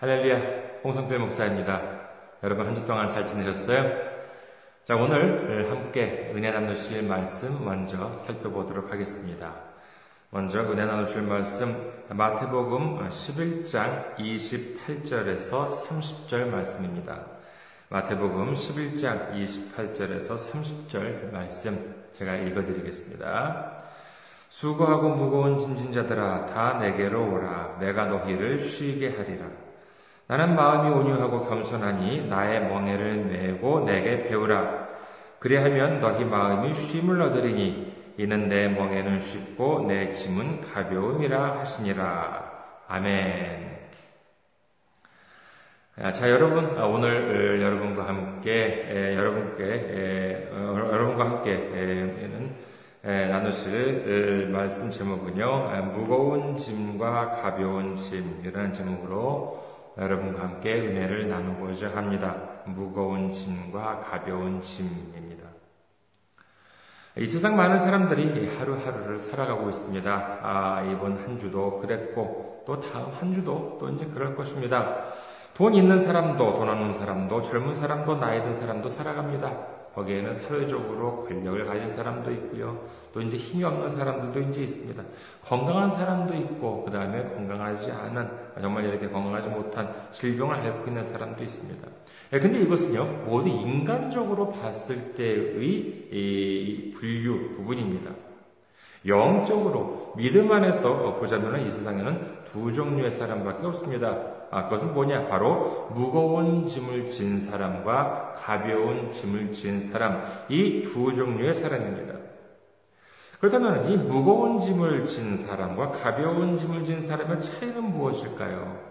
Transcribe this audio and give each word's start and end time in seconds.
할렐루야, 0.00 0.80
홍성필 0.84 1.18
목사입니다. 1.18 1.82
여러분 2.44 2.68
한 2.68 2.74
주 2.76 2.84
동안 2.84 3.08
잘 3.10 3.26
지내셨어요? 3.26 3.90
자, 4.84 4.94
오늘 4.94 5.68
함께 5.72 6.30
은혜 6.36 6.52
나누실 6.52 7.02
말씀 7.02 7.64
먼저 7.64 8.16
살펴보도록 8.18 8.92
하겠습니다. 8.92 9.56
먼저 10.30 10.60
은혜 10.60 10.84
나누실 10.84 11.22
말씀 11.22 11.74
마태복음 12.10 13.08
11장 13.08 14.14
28절에서 14.14 15.68
30절 15.72 16.46
말씀입니다. 16.46 17.26
마태복음 17.88 18.54
11장 18.54 19.32
28절에서 19.32 20.36
30절 20.88 21.32
말씀 21.32 21.96
제가 22.12 22.36
읽어드리겠습니다. 22.36 23.82
수고하고 24.48 25.08
무거운 25.08 25.58
짐진 25.58 25.92
자들아 25.92 26.46
다 26.46 26.78
내게로 26.78 27.32
오라 27.32 27.78
내가 27.80 28.04
너희를 28.04 28.60
쉬게 28.60 29.16
하리라. 29.16 29.67
나는 30.28 30.54
마음이 30.56 30.90
온유하고 30.90 31.48
겸손하니 31.48 32.28
나의 32.28 32.68
멍에를 32.68 33.16
메고 33.24 33.80
내게 33.80 34.24
배우라. 34.24 34.86
그리하면 35.38 36.00
너희 36.00 36.22
마음이 36.22 36.74
쉼을 36.74 37.22
얻으리니 37.22 38.14
이는 38.18 38.48
내 38.50 38.68
멍에는 38.68 39.18
쉽고 39.20 39.86
내 39.88 40.12
짐은 40.12 40.60
가벼움이라 40.60 41.60
하시니라. 41.60 42.52
아멘. 42.88 43.78
아, 46.00 46.12
자, 46.12 46.30
여러분, 46.30 46.78
아, 46.78 46.84
오늘 46.84 47.62
여러분과 47.62 48.06
함께, 48.06 49.14
여러분께, 49.16 50.50
어, 50.52 50.86
여러분과 50.92 51.24
함께는 51.24 52.54
나누실 53.02 54.50
말씀 54.52 54.90
제목은요, 54.90 55.70
아, 55.70 55.80
무거운 55.80 56.54
짐과 56.56 57.30
가벼운 57.40 57.96
짐이라는 57.96 58.72
제목으로 58.72 59.67
여러분과 59.98 60.42
함께 60.42 60.74
은혜를 60.74 61.28
나누고자 61.28 61.90
합니다. 61.96 62.36
무거운 62.64 63.32
짐과 63.32 64.00
가벼운 64.00 64.60
짐입니다. 64.60 65.48
이 67.16 67.26
세상 67.26 67.56
많은 67.56 67.78
사람들이 67.78 68.56
하루하루를 68.56 69.18
살아가고 69.18 69.68
있습니다. 69.70 70.38
아, 70.40 70.82
이번 70.82 71.16
한 71.18 71.36
주도 71.36 71.78
그랬고, 71.80 72.62
또 72.64 72.78
다음 72.78 73.12
한 73.12 73.34
주도 73.34 73.76
또 73.80 73.88
이제 73.88 74.06
그럴 74.06 74.36
것입니다. 74.36 75.06
돈 75.54 75.74
있는 75.74 75.98
사람도, 75.98 76.54
돈 76.54 76.68
없는 76.68 76.92
사람도, 76.92 77.42
젊은 77.42 77.74
사람도, 77.74 78.20
나이 78.20 78.40
든 78.42 78.52
사람도 78.52 78.88
살아갑니다. 78.88 79.78
거기에는 79.94 80.32
사회적으로 80.32 81.24
권력을 81.24 81.64
가진 81.64 81.88
사람도 81.88 82.30
있고요. 82.30 82.86
또 83.12 83.20
이제 83.20 83.36
힘이 83.36 83.64
없는 83.64 83.88
사람들도 83.88 84.50
이제 84.50 84.62
있습니다. 84.62 85.02
건강한 85.44 85.90
사람도 85.90 86.34
있고, 86.34 86.84
그 86.84 86.92
다음에 86.92 87.24
건 87.24 87.37
강하지 87.68 87.90
않은, 87.90 88.28
정말 88.60 88.84
이렇게 88.84 89.08
건강하지 89.08 89.48
못한 89.48 89.92
질병을 90.12 90.56
앓고 90.56 90.88
있는 90.88 91.02
사람도 91.04 91.42
있습니다. 91.42 91.88
예, 92.32 92.40
근데 92.40 92.60
이것은요, 92.60 93.24
모두 93.26 93.48
인간적으로 93.48 94.52
봤을 94.52 95.14
때의 95.14 96.92
분류, 96.94 97.54
부분입니다. 97.56 98.12
영적으로 99.06 100.14
믿음 100.16 100.50
안에서 100.50 101.14
보자면 101.16 101.66
이 101.66 101.70
세상에는 101.70 102.38
두 102.50 102.72
종류의 102.72 103.10
사람밖에 103.10 103.66
없습니다. 103.66 104.18
아, 104.50 104.64
그것은 104.64 104.94
뭐냐? 104.94 105.28
바로 105.28 105.88
무거운 105.94 106.66
짐을 106.66 107.06
진 107.06 107.38
사람과 107.38 108.34
가벼운 108.36 109.10
짐을 109.12 109.52
진 109.52 109.78
사람. 109.78 110.22
이 110.48 110.82
두 110.82 111.14
종류의 111.14 111.54
사람입니다. 111.54 112.17
그렇다면 113.40 113.90
이 113.90 113.96
무거운 113.96 114.58
짐을 114.60 115.04
진 115.04 115.36
사람과 115.36 115.92
가벼운 115.92 116.56
짐을 116.56 116.84
진 116.84 117.00
사람의 117.00 117.40
차이는 117.40 117.82
무엇일까요? 117.92 118.88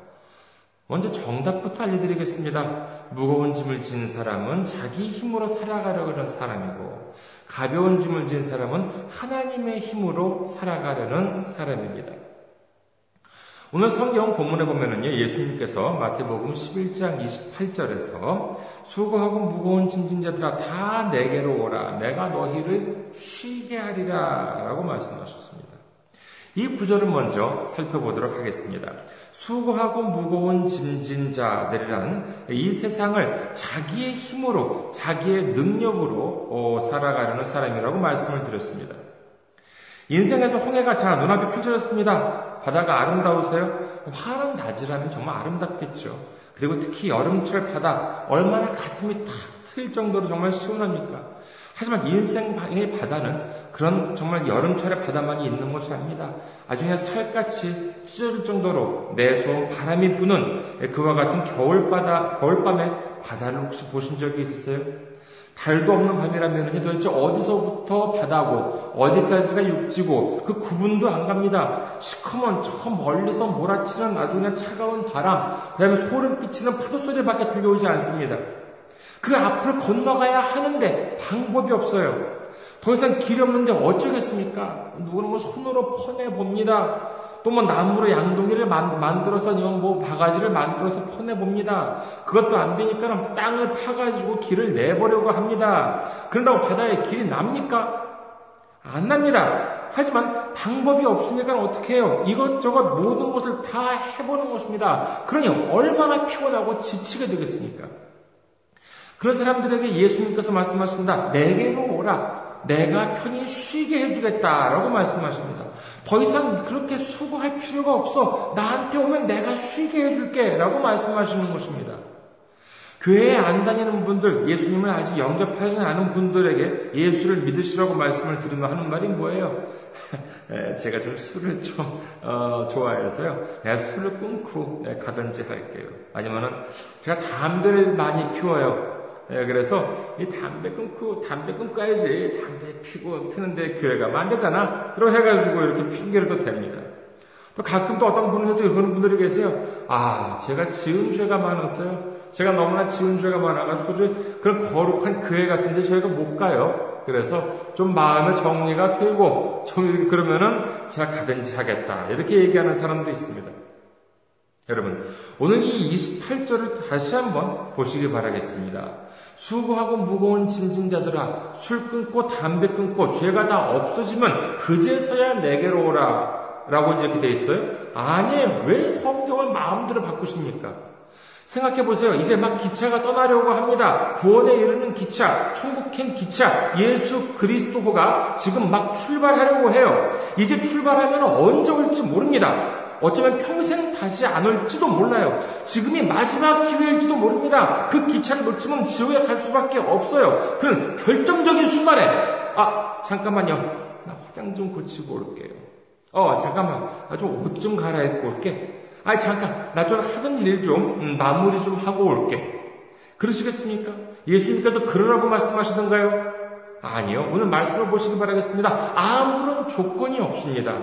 먼저 0.88 1.12
정답부터 1.12 1.84
알려드리겠습니다. 1.84 2.88
무거운 3.12 3.54
짐을 3.54 3.82
진 3.82 4.08
사람은 4.08 4.64
자기 4.64 5.10
힘으로 5.10 5.48
살아가려고 5.48 6.12
하는 6.12 6.26
사람이고, 6.26 7.14
가벼운 7.46 8.00
짐을 8.00 8.28
진 8.28 8.42
사람은 8.42 9.08
하나님의 9.10 9.80
힘으로 9.80 10.48
살아가려는 10.48 11.42
사람입니다. 11.42 12.27
오늘 13.74 13.90
성경 13.90 14.38
본문에 14.38 14.64
보면은요, 14.64 15.12
예수님께서 15.12 15.96
마태복음 15.96 16.54
11장 16.54 17.20
28절에서 17.26 18.60
수고하고 18.86 19.40
무거운 19.42 19.90
짐진 19.90 20.22
자들아 20.22 20.56
다 20.56 21.10
내게로 21.12 21.64
오라. 21.66 22.00
내가 22.00 22.30
너희를 22.30 23.10
쉬게 23.14 23.78
하리라. 23.78 24.64
라고 24.66 24.84
말씀하셨습니다. 24.84 25.68
이 26.56 26.78
구절을 26.78 27.10
먼저 27.10 27.66
살펴보도록 27.66 28.38
하겠습니다. 28.38 28.90
수고하고 29.34 30.02
무거운 30.02 30.66
짐진 30.66 31.34
자들이란 31.34 32.46
이 32.50 32.72
세상을 32.72 33.52
자기의 33.54 34.14
힘으로, 34.14 34.94
자기의 34.94 35.44
능력으로 35.48 36.48
어, 36.50 36.80
살아가려는 36.90 37.44
사람이라고 37.44 37.98
말씀을 38.00 38.46
드렸습니다. 38.46 38.96
인생에서 40.08 40.58
홍해가 40.60 40.96
자 40.96 41.18
눈앞에 41.18 41.56
펼쳐졌습니다. 41.56 42.47
바다가 42.64 43.02
아름다우세요? 43.02 43.88
화는 44.12 44.56
낮이라면 44.56 45.12
정말 45.12 45.38
아름답겠죠. 45.38 46.18
그리고 46.56 46.80
특히 46.80 47.10
여름철 47.10 47.72
바다 47.74 48.26
얼마나 48.30 48.72
가슴이 48.72 49.26
탁 49.26 49.34
트일 49.74 49.94
정도로 49.94 50.28
정말 50.28 50.52
시원합니까? 50.52 51.38
하지만 51.76 52.08
인생의 52.08 52.92
바다는 53.00 53.68
그런 53.72 54.16
정말 54.16 54.48
여름철의 54.48 55.02
바다만이 55.02 55.46
있는 55.46 55.72
것이 55.72 55.94
아닙니다. 55.94 56.32
아주 56.68 56.84
그냥 56.84 56.98
살같이 56.98 57.94
찢어질 58.08 58.44
정도로 58.44 59.14
매서운 59.16 59.70
바람이 59.70 60.16
부는 60.16 60.92
그와 60.92 61.14
같은 61.14 61.44
겨울바다, 61.44 62.40
겨울밤에 62.40 63.22
바다를 63.22 63.60
혹시 63.60 63.86
보신 63.92 64.18
적이 64.18 64.42
있으세요? 64.42 64.80
달도 65.58 65.92
없는 65.92 66.18
밤이라면 66.20 66.84
도대체 66.84 67.10
어디서부터 67.10 68.12
바다고 68.14 68.94
어디까지가 68.96 69.64
육지고 69.66 70.44
그 70.46 70.60
구분도 70.60 71.10
안 71.10 71.28
갑니다. 71.28 71.94
시커먼 72.00 72.62
저 72.62 72.90
멀리서 72.90 73.48
몰아치는 73.48 74.18
아주 74.18 74.36
그냥 74.36 74.54
차가운 74.54 75.06
바람, 75.06 75.58
그 75.76 75.84
다음에 75.84 76.08
소름 76.08 76.40
끼치는 76.40 76.78
파도 76.78 77.00
소리밖에 77.00 77.50
들려오지 77.50 77.88
않습니다. 77.88 78.38
그 79.20 79.36
앞을 79.36 79.80
건너가야 79.80 80.40
하는데 80.40 81.18
방법이 81.18 81.74
없어요. 81.74 82.38
더 82.80 82.94
이상 82.94 83.18
길이 83.20 83.42
없는데 83.42 83.72
어쩌겠습니까? 83.72 84.94
누구는 85.00 85.30
뭐 85.30 85.40
손으로 85.40 85.96
퍼내 85.96 86.30
봅니다. 86.30 87.10
또 87.48 87.52
뭐 87.52 87.64
나무로 87.64 88.12
양동이를 88.12 88.66
만, 88.66 89.24
들어서 89.24 89.54
뭐 89.54 90.00
바가지를 90.00 90.50
만들어서 90.50 91.06
퍼내 91.06 91.34
봅니다. 91.34 92.04
그것도 92.26 92.58
안 92.58 92.76
되니까 92.76 93.36
땅을 93.36 93.74
파가지고 93.74 94.40
길을 94.42 94.74
내보려고 94.76 95.32
합니다. 95.32 96.02
그런다고 96.30 96.68
바다에 96.68 97.04
길이 97.04 97.26
납니까? 97.26 98.04
안 98.84 99.08
납니다. 99.08 99.90
하지만 99.94 100.54
방법이 100.54 101.06
없으니까 101.06 101.58
어떻게 101.58 101.96
해요? 101.96 102.26
이것저것 102.28 103.00
모든 103.00 103.32
것을 103.32 103.62
다 103.62 103.92
해보는 103.92 104.52
것입니다. 104.52 105.24
그러니 105.26 105.48
얼마나 105.72 106.26
피곤하고 106.26 106.80
지치게 106.80 107.28
되겠습니까? 107.28 107.88
그런 109.20 109.34
사람들에게 109.34 109.96
예수님께서 109.96 110.52
말씀하십니다. 110.52 111.30
내게로 111.30 111.96
오라. 111.96 112.47
내가 112.66 113.16
편히 113.16 113.48
쉬게 113.48 114.06
해주겠다라고 114.06 114.90
말씀하십니다. 114.90 115.66
더 116.06 116.22
이상 116.22 116.66
그렇게 116.66 116.98
수고할 116.98 117.60
필요가 117.60 117.94
없어. 117.94 118.54
나한테 118.56 118.98
오면 118.98 119.28
내가 119.28 119.56
쉬게 119.56 120.06
해줄게. 120.06 120.58
라고 120.58 120.80
말씀하시는 120.80 121.52
것입니다. 121.52 121.94
교회에 123.02 123.38
안 123.38 123.64
다니는 123.64 124.06
분들, 124.06 124.50
예수님을 124.50 124.90
아직 124.90 125.18
영접하지 125.18 125.78
않은 125.78 126.14
분들에게 126.14 126.92
예수를 126.94 127.38
믿으시라고 127.44 127.94
말씀을 127.94 128.40
드리면 128.42 128.72
하는 128.72 128.90
말이 128.90 129.08
뭐예요? 129.08 129.64
제가 130.78 131.02
좀 131.02 131.16
술을 131.16 131.62
좀 131.62 132.02
어, 132.22 132.68
좋아해서요. 132.70 133.44
술을 133.92 134.20
끊고 134.20 134.84
가든지 135.06 135.44
할게요. 135.44 135.90
아니면은 136.14 136.50
제가 137.02 137.20
담배를 137.20 137.94
많이 137.94 138.34
피워요. 138.34 138.97
예, 139.30 139.46
그래서 139.46 140.16
이 140.20 140.26
담배 140.28 140.72
끊고 140.72 141.22
담배 141.22 141.54
끊고 141.54 141.74
가야지 141.74 142.40
담배 142.42 142.82
피고 142.82 143.30
피는데 143.32 143.74
교회가 143.74 144.08
만되잖아. 144.08 144.94
그러고 144.96 145.16
해가지고 145.16 145.62
이렇게 145.62 145.90
핑계를 145.90 146.28
또 146.28 146.36
댑니다. 146.36 146.88
또 147.56 147.64
가끔 147.64 147.98
또 147.98 148.06
어떤 148.06 148.32
분들도 148.32 148.74
그런 148.74 148.94
분들이 148.94 149.18
계세요. 149.18 149.66
아, 149.88 150.40
제가 150.46 150.70
지은 150.70 151.14
죄가 151.14 151.38
많았어요. 151.40 152.16
제가 152.32 152.52
너무나 152.52 152.88
지은 152.88 153.20
죄가 153.20 153.38
많아가지고 153.40 154.40
그런 154.42 154.72
거룩한 154.72 155.28
교회 155.28 155.48
같은데 155.48 155.82
저희가 155.82 156.08
못 156.08 156.38
가요. 156.38 157.02
그래서 157.06 157.74
좀 157.74 157.96
마음의 157.96 158.36
정리가 158.36 159.00
되고 159.00 159.66
좀 159.68 160.08
그러면은 160.08 160.90
제가 160.90 161.12
가든지 161.12 161.56
하겠다. 161.56 162.08
이렇게 162.10 162.38
얘기하는 162.38 162.74
사람도 162.74 163.10
있습니다. 163.10 163.50
여러분, 164.70 165.06
오늘 165.40 165.64
이 165.64 165.96
28절을 165.96 166.90
다시 166.90 167.16
한번 167.16 167.74
보시기 167.74 168.12
바라겠습니다. 168.12 169.07
수고하고 169.38 169.98
무거운 169.98 170.48
짐진 170.48 170.90
자들아 170.90 171.54
술 171.54 171.90
끊고 171.90 172.28
담배 172.28 172.68
끊고 172.68 173.12
죄가 173.12 173.48
다 173.48 173.70
없어지면 173.70 174.58
그제서야 174.58 175.36
내게로 175.36 175.88
오라 175.88 176.66
라고 176.70 176.94
이렇게 176.94 177.20
돼 177.22 177.30
있어요? 177.30 177.62
아니에요. 177.94 178.64
왜 178.66 178.88
성경을 178.90 179.54
마음대로 179.54 180.02
바꾸십니까? 180.02 180.74
생각해 181.46 181.86
보세요. 181.86 182.14
이제 182.16 182.36
막 182.36 182.58
기차가 182.58 183.02
떠나려고 183.02 183.52
합니다. 183.52 184.16
구원에 184.16 184.54
이르는 184.54 184.94
기차, 184.94 185.54
천국행 185.54 186.14
기차, 186.14 186.78
예수 186.78 187.30
그리스도가 187.36 188.36
지금 188.38 188.70
막 188.70 188.94
출발하려고 188.94 189.72
해요. 189.72 190.12
이제 190.38 190.62
출발하면 190.62 191.24
언제 191.24 191.72
올지 191.72 192.02
모릅니다. 192.04 192.77
어쩌면 193.02 193.38
평생 193.40 193.94
다시 193.94 194.26
안 194.26 194.46
올지도 194.46 194.88
몰라요. 194.88 195.40
지금이 195.66 196.04
마지막 196.04 196.64
기회일지도 196.66 197.16
모릅니다. 197.16 197.88
그 197.90 198.06
기차를 198.08 198.46
놓치면 198.46 198.86
지옥에 198.86 199.24
갈 199.26 199.38
수밖에 199.38 199.78
없어요. 199.80 200.58
그런 200.60 200.96
결정적인 200.98 201.70
순간에, 201.70 202.04
아, 202.56 203.02
잠깐만요. 203.06 203.56
나 204.06 204.18
화장 204.28 204.56
좀 204.56 204.74
고치고 204.74 205.16
올게요. 205.16 205.50
어, 206.12 206.38
잠깐만. 206.42 206.90
나 207.10 207.18
좀 207.18 207.44
옷 207.44 207.62
좀 207.62 207.76
갈아입고 207.76 208.28
올게. 208.28 208.74
아, 209.04 209.16
잠깐, 209.18 209.72
나 209.76 209.86
좀 209.86 210.00
하던 210.00 210.40
일좀 210.40 211.00
음, 211.02 211.18
마무리 211.18 211.62
좀 211.64 211.76
하고 211.76 212.06
올게. 212.06 212.54
그러시겠습니까? 213.18 213.92
예수님께서 214.28 214.82
그러라고 214.86 215.28
말씀하시던가요? 215.30 216.37
아니요. 216.82 217.30
오늘 217.34 217.46
말씀을 217.48 217.88
보시기 217.88 218.20
바라겠습니다. 218.20 218.94
아무런 218.96 219.68
조건이 219.68 220.20
없습니다. 220.20 220.78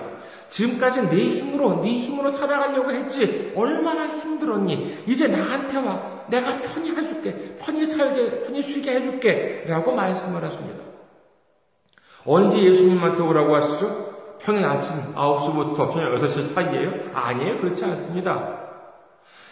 지금까지 0.49 1.09
내 1.09 1.15
힘으로, 1.15 1.81
네 1.81 1.89
힘으로 2.01 2.29
살아가려고 2.29 2.91
했지. 2.91 3.53
얼마나 3.55 4.07
힘들었니? 4.07 5.03
이제 5.07 5.27
나한테 5.27 5.77
와. 5.77 6.25
내가 6.27 6.57
편히 6.59 6.91
해줄게. 6.91 7.57
편히 7.59 7.85
살게, 7.85 8.43
편히 8.43 8.61
쉬게 8.61 8.95
해줄게. 8.95 9.65
라고 9.67 9.93
말씀을 9.93 10.43
하십니다. 10.43 10.83
언제 12.25 12.61
예수님한테 12.61 13.21
오라고 13.21 13.55
하시죠? 13.55 14.37
평일 14.39 14.65
아침 14.65 15.13
9시부터 15.13 15.91
저녁 15.93 16.15
6시 16.19 16.53
사이에요? 16.53 16.91
아니에요. 17.13 17.59
그렇지 17.59 17.85
않습니다. 17.85 18.64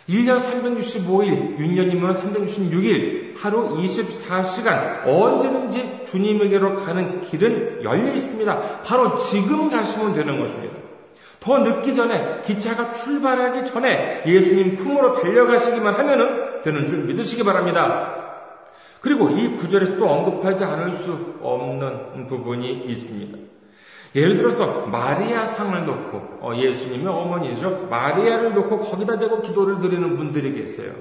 1년 0.10 0.40
365일, 0.40 1.58
6년이면 1.58 2.14
366일, 2.14 3.38
하루 3.38 3.78
24시간, 3.78 5.08
언제든지 5.08 6.04
주님에게로 6.06 6.76
가는 6.76 7.22
길은 7.22 7.84
열려 7.84 8.14
있습니다. 8.14 8.82
바로 8.82 9.16
지금 9.16 9.70
가시면 9.70 10.14
되는 10.14 10.40
것입니다. 10.40 10.76
더 11.40 11.60
늦기 11.60 11.94
전에, 11.96 12.42
기차가 12.46 12.94
출발하기 12.94 13.70
전에 13.70 14.24
예수님 14.26 14.76
품으로 14.76 15.22
달려가시기만 15.22 15.94
하면은 15.94 16.62
되는 16.64 16.86
줄 16.88 17.00
믿으시기 17.06 17.44
바랍니다. 17.44 18.24
그리고 19.02 19.30
이 19.30 19.56
구절에서 19.58 19.98
또 19.98 20.10
언급하지 20.10 20.64
않을 20.64 20.92
수 21.04 21.36
없는 21.42 22.28
부분이 22.28 22.86
있습니다. 22.88 23.43
예를 24.16 24.38
들어서 24.38 24.86
마리아 24.86 25.46
상을 25.46 25.86
놓고 25.86 26.40
어, 26.42 26.56
예수님의 26.56 27.08
어머니죠 27.08 27.88
마리아를 27.90 28.54
놓고 28.54 28.80
거기다 28.80 29.18
대고 29.18 29.42
기도를 29.42 29.80
드리는 29.80 30.16
분들이 30.16 30.54
계세요. 30.54 30.94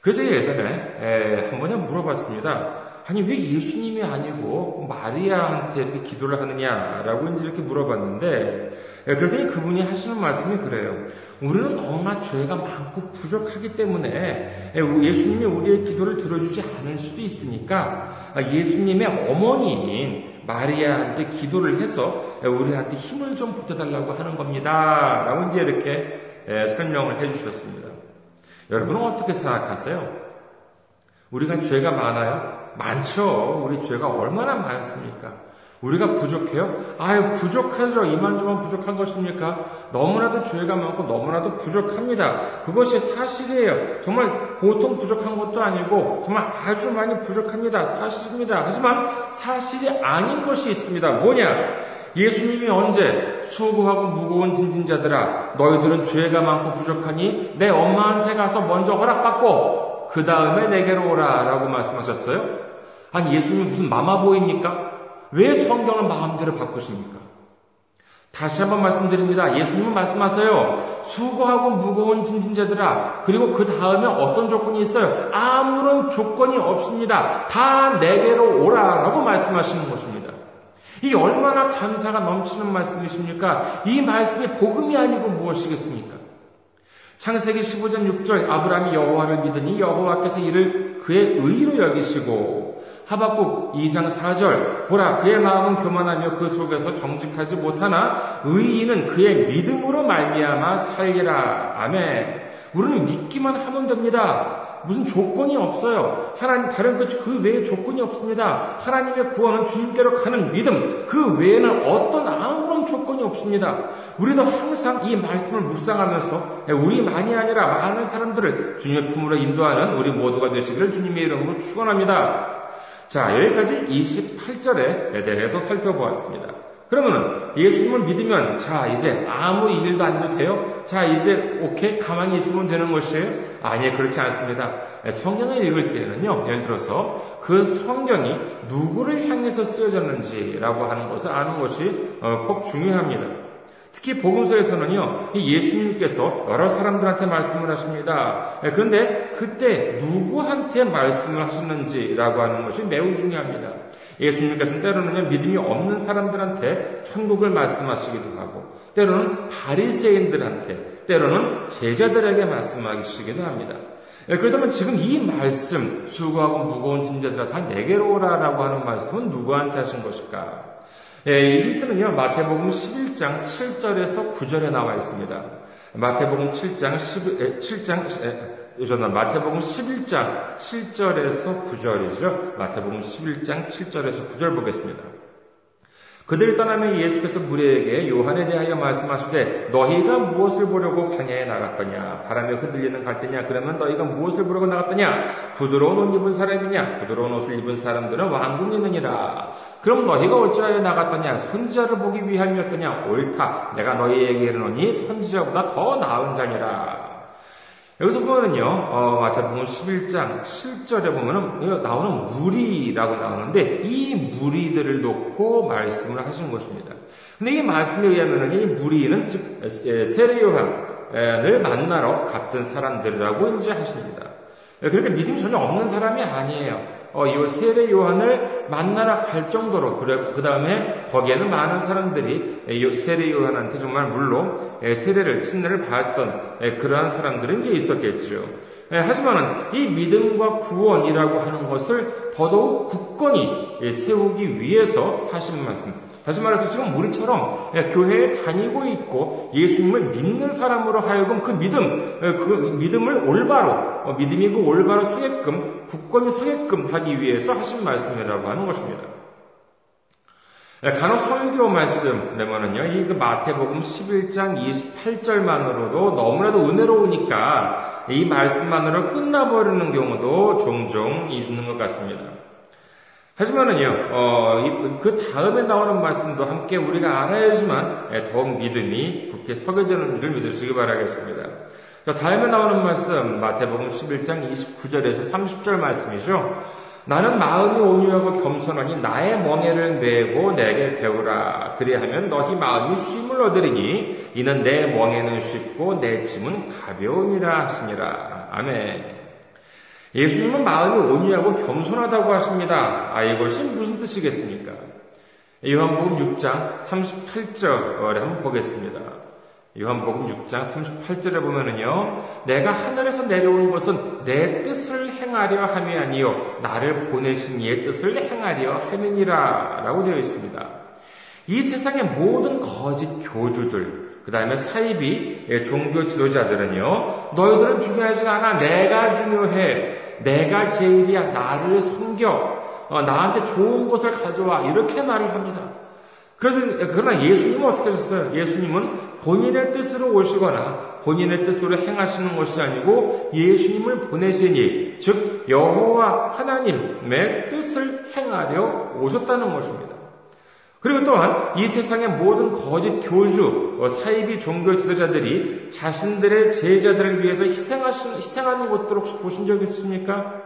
그래서 0.00 0.24
예전에 0.24 1.48
한 1.50 1.60
번에 1.60 1.76
물어봤습니다. 1.76 2.90
아니 3.06 3.22
왜 3.22 3.38
예수님이 3.38 4.02
아니고 4.02 4.86
마리아한테 4.88 5.82
이렇게 5.82 6.02
기도를 6.02 6.40
하느냐라고 6.40 7.28
이제 7.34 7.44
이렇게 7.44 7.60
물어봤는데 7.60 8.70
그랬더니 9.04 9.46
그분이 9.48 9.82
하시는 9.82 10.20
말씀이 10.20 10.58
그래요. 10.58 11.06
우리는 11.42 11.74
너무나 11.76 12.20
죄가 12.20 12.54
많고 12.54 13.12
부족하기 13.12 13.74
때문에 13.74 14.72
예수님이 14.76 15.44
우리의 15.44 15.84
기도를 15.84 16.18
들어주지 16.18 16.62
않을 16.62 16.98
수도 16.98 17.20
있으니까 17.20 18.32
예수님의 18.36 19.26
어머니인 19.28 20.39
마리아한테 20.52 21.26
기도를 21.26 21.80
해서 21.80 22.38
우리한테 22.42 22.96
힘을 22.96 23.36
좀 23.36 23.54
보태달라고 23.54 24.12
하는 24.12 24.36
겁니다. 24.36 25.24
라고 25.26 25.48
이제 25.48 25.60
이렇게 25.60 26.44
설명을 26.76 27.22
해주셨습니다. 27.22 27.88
여러분은 28.70 29.00
어떻게 29.02 29.32
생각하세요? 29.32 30.30
우리가 31.30 31.60
죄가 31.60 31.90
많아요? 31.92 32.70
많죠. 32.76 33.64
우리 33.64 33.80
죄가 33.86 34.08
얼마나 34.08 34.56
많습니까? 34.56 35.49
우리가 35.82 36.12
부족해요? 36.12 36.76
아유, 36.98 37.32
부족하죠. 37.34 38.04
이만저만 38.04 38.60
부족한 38.62 38.98
것입니까? 38.98 39.64
너무나도 39.92 40.42
죄가 40.42 40.76
많고 40.76 41.04
너무나도 41.04 41.56
부족합니다. 41.56 42.40
그것이 42.66 42.98
사실이에요. 42.98 44.02
정말 44.02 44.56
보통 44.58 44.98
부족한 44.98 45.38
것도 45.38 45.62
아니고 45.62 46.22
정말 46.26 46.44
아주 46.44 46.92
많이 46.92 47.18
부족합니다. 47.20 47.86
사실입니다. 47.86 48.64
하지만 48.66 49.08
사실이 49.30 49.88
아닌 50.02 50.44
것이 50.44 50.70
있습니다. 50.70 51.10
뭐냐? 51.12 51.46
예수님이 52.14 52.68
언제 52.68 53.44
수고하고 53.48 54.08
무거운 54.08 54.54
진진자들아 54.54 55.54
너희들은 55.56 56.04
죄가 56.04 56.42
많고 56.42 56.72
부족하니 56.74 57.54
내 57.56 57.70
엄마한테 57.70 58.34
가서 58.34 58.60
먼저 58.62 58.94
허락받고 58.94 60.08
그 60.10 60.24
다음에 60.24 60.66
내게로 60.66 61.08
오라 61.10 61.44
라고 61.44 61.68
말씀하셨어요? 61.68 62.42
아니 63.12 63.34
예수님이 63.34 63.70
무슨 63.70 63.88
마마보입니까? 63.88 64.99
왜 65.32 65.54
성경을 65.54 66.08
마음대로 66.08 66.54
바꾸십니까? 66.54 67.20
다시 68.32 68.62
한번 68.62 68.82
말씀드립니다. 68.82 69.58
예수님은 69.58 69.92
말씀하세요. 69.92 71.00
수고하고 71.02 71.70
무거운 71.70 72.24
짐진자들아. 72.24 73.24
그리고 73.24 73.52
그 73.52 73.66
다음에 73.66 74.06
어떤 74.06 74.48
조건이 74.48 74.80
있어요? 74.80 75.30
아무런 75.32 76.10
조건이 76.10 76.56
없습니다. 76.56 77.48
다 77.48 77.98
내게로 77.98 78.64
오라 78.64 79.02
라고 79.02 79.20
말씀하시는 79.22 79.90
것입니다. 79.90 80.32
이 81.02 81.14
얼마나 81.14 81.68
감사가 81.68 82.20
넘치는 82.20 82.72
말씀이십니까? 82.72 83.82
이 83.86 84.00
말씀이 84.02 84.46
복음이 84.58 84.96
아니고 84.96 85.28
무엇이겠습니까? 85.30 86.16
창세기 87.18 87.60
15장 87.60 88.24
6절 88.24 88.48
아브라함이 88.48 88.94
여호와를 88.94 89.42
믿으니 89.42 89.80
여호와께서 89.80 90.40
이를 90.40 91.00
그의 91.04 91.36
의로 91.38 91.82
여기시고 91.88 92.59
하박국 93.10 93.72
2장 93.74 94.08
4절 94.08 94.86
보라 94.86 95.16
그의 95.16 95.40
마음은 95.40 95.82
교만하며 95.82 96.36
그 96.36 96.48
속에서 96.48 96.94
정직하지 96.94 97.56
못하나 97.56 98.40
의인은 98.44 99.08
그의 99.08 99.48
믿음으로 99.48 100.04
말미암아 100.04 100.78
살리라. 100.78 101.74
아멘. 101.76 102.40
우리는 102.72 103.04
믿기만 103.04 103.56
하면 103.56 103.88
됩니다. 103.88 104.84
무슨 104.84 105.04
조건이 105.04 105.56
없어요. 105.56 106.34
하나님 106.38 106.70
다른 106.70 106.98
그, 106.98 107.08
그 107.24 107.42
외에 107.42 107.64
조건이 107.64 108.00
없습니다. 108.00 108.76
하나님의 108.78 109.30
구원은 109.30 109.66
주님께로 109.66 110.14
가는 110.22 110.52
믿음 110.52 111.04
그 111.08 111.36
외에는 111.36 111.90
어떤 111.90 112.28
아무런 112.28 112.86
조건이 112.86 113.24
없습니다. 113.24 113.76
우리도 114.18 114.44
항상 114.44 115.04
이 115.10 115.16
말씀을 115.16 115.62
묵상하면서 115.62 116.66
우리만이 116.68 117.34
아니라 117.34 117.66
많은 117.66 118.04
사람들을 118.04 118.78
주님의 118.78 119.08
품으로 119.08 119.34
인도하는 119.34 119.96
우리 119.96 120.12
모두가 120.12 120.52
되시기를 120.52 120.92
주님의 120.92 121.24
이름으로 121.24 121.58
축원합니다. 121.58 122.59
자, 123.10 123.34
여기까지 123.34 123.88
28절에 123.88 125.24
대해서 125.24 125.58
살펴보았습니다. 125.58 126.54
그러면 126.88 127.52
예수님을 127.56 128.00
믿으면 128.04 128.58
자 128.58 128.86
이제 128.86 129.26
아무 129.28 129.68
일도 129.68 130.02
안 130.02 130.22
해도 130.22 130.36
돼요? 130.36 130.82
자 130.86 131.04
이제 131.04 131.60
오케이 131.62 131.98
가만히 131.98 132.36
있으면 132.36 132.68
되는 132.68 132.90
것이에요? 132.92 133.26
아니 133.62 133.96
그렇지 133.96 134.20
않습니다. 134.20 134.72
성경을 135.08 135.64
읽을 135.66 135.92
때는요 135.92 136.46
예를 136.48 136.62
들어서 136.64 137.40
그 137.42 137.62
성경이 137.62 138.32
누구를 138.68 139.28
향해서 139.28 139.62
쓰여졌는지라고 139.62 140.84
하는 140.84 141.08
것을 141.08 141.30
아는 141.30 141.60
것이 141.60 142.18
어, 142.20 142.44
꼭 142.48 142.64
중요합니다. 142.64 143.39
특히 143.92 144.20
복음서에서는요, 144.20 145.30
예수님께서 145.34 146.46
여러 146.48 146.68
사람들한테 146.68 147.26
말씀을 147.26 147.68
하십니다. 147.70 148.60
예, 148.64 148.70
그런데 148.70 149.34
그때 149.36 149.98
누구한테 150.00 150.84
말씀을 150.84 151.42
하셨는지라고 151.42 152.40
하는 152.40 152.64
것이 152.64 152.84
매우 152.84 153.14
중요합니다. 153.14 153.72
예수님께서는 154.20 154.82
때로는 154.82 155.28
믿음이 155.28 155.56
없는 155.56 155.98
사람들한테 155.98 157.02
천국을 157.04 157.50
말씀하시기도 157.50 158.38
하고, 158.38 158.64
때로는 158.94 159.48
바리새인들한테, 159.48 161.04
때로는 161.06 161.68
제자들에게 161.68 162.44
말씀하시기도 162.44 163.42
합니다. 163.42 163.74
예, 164.28 164.36
그렇다면 164.36 164.70
지금 164.70 164.94
이 164.96 165.18
말씀, 165.18 166.06
수고하고 166.06 166.64
무거운 166.64 167.02
짐자들아 167.02 167.48
다 167.48 167.60
내게로 167.60 168.14
오라라고 168.14 168.62
하는 168.62 168.84
말씀은 168.84 169.30
누구한테 169.30 169.78
하신 169.78 170.02
것일까? 170.02 170.69
예, 171.26 171.38
이 171.38 171.62
힌트는요, 171.62 172.12
마태복음 172.12 172.70
11장 172.70 173.44
7절에서 173.44 174.34
9절에 174.36 174.70
나와 174.70 174.94
있습니다. 174.94 175.44
마태복음 175.92 176.50
7장 176.50 176.98
10, 176.98 177.60
7장, 177.60 178.08
죄송합니다. 178.78 179.08
마태복음 179.08 179.58
11장 179.58 180.56
7절에서 180.56 181.70
9절이죠. 181.70 182.56
마태복음 182.56 183.00
11장 183.00 183.68
7절에서 183.68 184.30
9절 184.30 184.54
보겠습니다. 184.56 185.19
그들이 186.30 186.56
떠나면 186.56 187.00
예수께서 187.00 187.40
무리에게 187.40 188.08
요한에 188.08 188.46
대하여 188.46 188.76
말씀하시되 188.76 189.70
너희가 189.72 190.16
무엇을 190.16 190.66
보려고 190.66 191.08
광야에 191.08 191.44
나갔더냐? 191.44 192.22
바람에 192.28 192.52
흔들리는 192.52 193.02
갈대냐? 193.04 193.48
그러면 193.48 193.78
너희가 193.78 194.04
무엇을 194.04 194.44
보려고 194.44 194.66
나갔더냐? 194.66 195.24
부드러운 195.56 195.98
옷 195.98 196.14
입은 196.14 196.32
사람이냐? 196.34 197.00
부드러운 197.00 197.32
옷을 197.32 197.58
입은 197.58 197.74
사람들은 197.74 198.30
왕궁에 198.30 198.76
있느니라. 198.76 199.50
그럼 199.82 200.06
너희가 200.06 200.36
어찌하여 200.36 200.78
나갔더냐? 200.78 201.36
선지자를 201.36 201.98
보기 201.98 202.28
위함이었더냐? 202.28 203.06
옳다. 203.08 203.72
내가 203.74 203.94
너희에게 203.94 204.38
이르노니 204.38 204.92
선지자보다 204.92 205.74
더 205.74 205.96
나은 205.96 206.36
자니라 206.36 207.09
여기서 208.00 208.20
보면은요, 208.20 208.64
어, 208.64 209.20
마태복음 209.20 209.64
11장 209.64 210.40
7절에 210.40 211.12
보면은 211.12 211.82
나오는 211.82 212.28
무리라고 212.28 213.16
나오는데 213.16 213.82
이 213.84 214.14
무리들을 214.14 215.02
놓고 215.02 215.68
말씀을 215.68 216.24
하신 216.26 216.50
것입니다. 216.50 216.94
근데 217.38 217.52
이 217.56 217.62
말씀에 217.62 218.08
의하면은 218.08 218.58
이 218.58 218.66
무리는 218.66 219.28
즉 219.28 219.60
세례 219.68 220.40
요한을 220.40 221.60
만나러 221.60 222.24
갔던 222.24 222.62
사람들이라고 222.62 223.56
이제 223.56 223.70
하십니다. 223.70 224.30
그렇게 224.80 225.10
믿음이 225.10 225.38
전혀 225.38 225.58
없는 225.58 225.86
사람이 225.86 226.22
아니에요. 226.22 226.99
어, 227.12 227.26
이 227.26 227.48
세례 227.48 227.90
요한을 227.90 228.66
만나러 228.70 229.26
갈 229.26 229.50
정도로 229.50 229.98
그 229.98 230.42
다음에 230.42 231.08
거기에는 231.10 231.50
많은 231.50 231.80
사람들이 231.80 232.96
세례 232.96 233.30
요한한테 233.30 233.78
정말 233.78 234.08
물로 234.08 234.78
세례를 234.80 235.42
친례를 235.42 235.86
받았던 235.86 236.78
그러한 236.78 237.08
사람들은 237.08 237.60
이제 237.60 237.70
있었겠죠. 237.70 238.44
하지만은 238.90 239.72
이 239.72 239.86
믿음과 239.86 240.58
구원이라고 240.58 241.38
하는 241.40 241.68
것을 241.68 242.32
더더욱 242.34 242.88
굳건히 242.88 243.92
세우기 243.92 244.60
위해서 244.60 245.28
하신 245.30 245.64
말씀. 245.64 246.09
다시 246.30 246.40
말해서 246.40 246.68
지금 246.68 246.96
우리처럼 246.96 247.72
교회에 247.92 248.44
다니고 248.44 248.84
있고 248.84 249.50
예수님을 249.52 250.10
믿는 250.10 250.52
사람으로 250.52 251.00
하여금 251.00 251.42
그 251.42 251.50
믿음, 251.50 252.20
그 252.20 252.76
믿음을 252.78 253.28
올바로, 253.28 253.72
어, 254.08 254.14
믿음이 254.16 254.50
그 254.50 254.58
올바로 254.60 255.02
서게끔, 255.02 255.88
굳건히 255.88 256.30
서게끔 256.30 256.94
하기 256.94 257.20
위해서 257.20 257.54
하신 257.54 257.82
말씀이라고 257.82 258.48
하는 258.48 258.64
것입니다. 258.64 259.02
간혹 260.82 261.18
설교 261.18 261.68
말씀 261.68 262.36
내면은요, 262.36 263.00
이 263.00 263.08
그 263.08 263.14
마태복음 263.14 263.80
11장 263.80 264.56
28절만으로도 264.56 266.14
너무나도 266.14 266.60
은혜로우니까 266.68 268.04
이 268.08 268.24
말씀만으로 268.24 269.14
끝나버리는 269.14 269.92
경우도 269.92 270.58
종종 270.58 271.28
있는 271.28 271.66
것 271.66 271.76
같습니다. 271.76 272.39
하지만은요, 273.40 274.08
어, 274.10 274.98
그 275.00 275.16
다음에 275.32 275.62
나오는 275.62 276.02
말씀도 276.02 276.44
함께 276.44 276.76
우리가 276.76 277.22
알아야지만 277.22 278.08
예, 278.12 278.24
더욱 278.30 278.58
믿음이 278.58 279.30
굳게 279.30 279.54
서게 279.54 279.86
되는 279.86 280.20
줄 280.20 280.32
믿으시기 280.32 280.74
바라겠습니다. 280.74 281.48
자, 282.04 282.12
다음에 282.12 282.48
나오는 282.48 282.82
말씀, 282.84 283.40
마태복음 283.40 283.88
11장 283.88 284.52
29절에서 284.52 285.32
30절 285.32 285.78
말씀이죠. 285.78 286.62
나는 287.06 287.38
마음이 287.38 287.80
온유하고 287.80 288.42
겸손하니 288.42 289.00
나의 289.00 289.40
멍에를 289.40 290.00
메고 290.00 290.52
내게 290.52 290.98
배우라. 290.98 291.76
그리하면 291.78 292.28
너희 292.28 292.54
마음이 292.54 292.94
쉼을 292.94 293.42
얻으리니 293.42 294.32
이는 294.34 294.62
내 294.62 294.86
멍에는 294.86 295.40
쉽고 295.40 295.98
내 295.98 296.22
짐은 296.24 296.68
가벼움이라 296.68 297.64
하시니라. 297.64 298.48
아멘. 298.50 299.19
예수님은 300.14 300.64
마음이 300.64 301.12
온유하고 301.12 301.54
겸손하다고 301.66 302.32
하십니다. 302.34 303.12
아, 303.14 303.22
이것이 303.22 303.62
무슨 303.62 303.98
뜻이겠습니까? 303.98 304.72
요한복음 305.66 306.34
6장 306.34 306.78
38절에 306.78 308.14
한번 308.14 308.42
보겠습니다. 308.42 308.98
요한복음 309.78 310.46
6장 310.46 310.72
38절에 310.72 311.40
보면은요, 311.40 312.24
내가 312.44 312.72
하늘에서 312.72 313.26
내려온 313.28 313.70
것은 313.70 314.24
내 314.24 314.62
뜻을 314.62 315.12
행하려 315.12 315.66
함이 315.66 315.96
아니요, 315.96 316.56
나를 316.60 317.06
보내신 317.06 317.60
이의 317.60 317.84
뜻을 317.84 318.16
행하려 318.16 318.78
함이니라, 318.90 319.82
라고 319.84 320.02
되어 320.02 320.16
있습니다. 320.16 320.66
이 321.46 321.62
세상의 321.62 322.04
모든 322.04 322.60
거짓 322.60 323.06
교주들, 323.32 324.10
그 324.24 324.32
다음에 324.32 324.56
사이비 324.56 325.64
종교 325.66 326.08
지도자들은요, 326.08 327.30
너희들은 327.36 327.80
중요하지가 327.80 328.32
않아. 328.32 328.54
내가 328.56 329.14
중요해. 329.14 329.99
내가 330.22 330.68
제일이야. 330.68 331.32
나를 331.32 331.80
섬겨. 331.80 332.60
어, 332.88 333.02
나한테 333.02 333.44
좋은 333.54 333.88
것을 333.88 334.10
가져와. 334.10 334.62
이렇게 334.62 335.00
말을 335.02 335.32
합니다. 335.32 335.80
그래서, 336.40 336.58
그러나 336.92 337.22
예수님은 337.22 337.68
어떻게 337.68 337.90
하셨어요? 337.90 338.34
예수님은 338.34 339.18
본인의 339.22 339.72
뜻으로 339.72 340.14
오시거나 340.14 341.00
본인의 341.04 341.44
뜻으로 341.44 341.76
행하시는 341.76 342.34
것이 342.34 342.60
아니고 342.60 343.30
예수님을 343.34 344.08
보내시니, 344.08 344.98
즉, 344.98 345.44
여호와 345.48 346.30
하나님의 346.32 347.50
뜻을 347.50 348.10
행하려 348.16 348.94
오셨다는 349.00 349.52
것입니다. 349.52 349.89
그리고 350.80 351.04
또한 351.04 351.58
이 351.58 351.68
세상의 351.68 352.08
모든 352.08 352.52
거짓 352.52 353.00
교주, 353.00 353.76
어, 353.80 353.88
사이비 353.88 354.40
종교 354.40 354.76
지도자들이 354.78 355.70
자신들의 355.70 356.52
제자들을 356.52 357.22
위해서 357.22 357.44
희생하신, 357.44 358.14
희생하는 358.14 358.70
것들 358.70 358.96
혹시 358.96 359.14
보신 359.18 359.46
적 359.46 359.62
있습니까? 359.62 360.40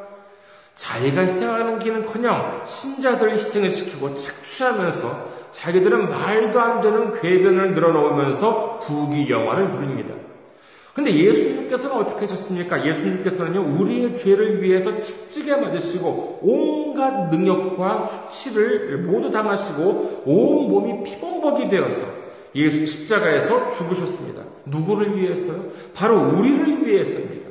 자기가 0.75 1.21
희생하는 1.23 1.79
길은 1.79 2.07
커녕 2.07 2.62
신자들을 2.64 3.35
희생을 3.35 3.71
시키고 3.71 4.17
착취하면서 4.17 5.35
자기들은 5.53 6.11
말도 6.11 6.61
안 6.61 6.81
되는 6.81 7.12
궤변을 7.12 7.75
늘어놓으면서 7.75 8.81
부귀 8.81 9.31
영화를 9.31 9.71
누립니다. 9.71 10.14
근데 10.95 11.13
예수님께서는 11.13 11.97
어떻게 11.97 12.21
하셨습니까? 12.21 12.87
예수님께서는요, 12.87 13.81
우리의 13.81 14.17
죄를 14.17 14.63
위해서 14.63 15.01
칙찍에 15.01 15.57
맞으시고, 15.57 16.39
온갖 16.41 17.31
능력과 17.31 18.31
수치를 18.31 18.99
모두 18.99 19.29
당하시고, 19.33 20.23
온 20.25 20.71
몸이 20.71 21.03
피범벅이 21.03 21.69
되어서 21.69 22.07
예수 22.55 22.87
십자가에서 22.87 23.73
죽으셨습니다. 23.73 24.45
누구를 24.67 25.21
위해서요? 25.21 25.65
바로 25.95 26.17
우리를 26.39 26.87
위해서입니다. 26.87 27.44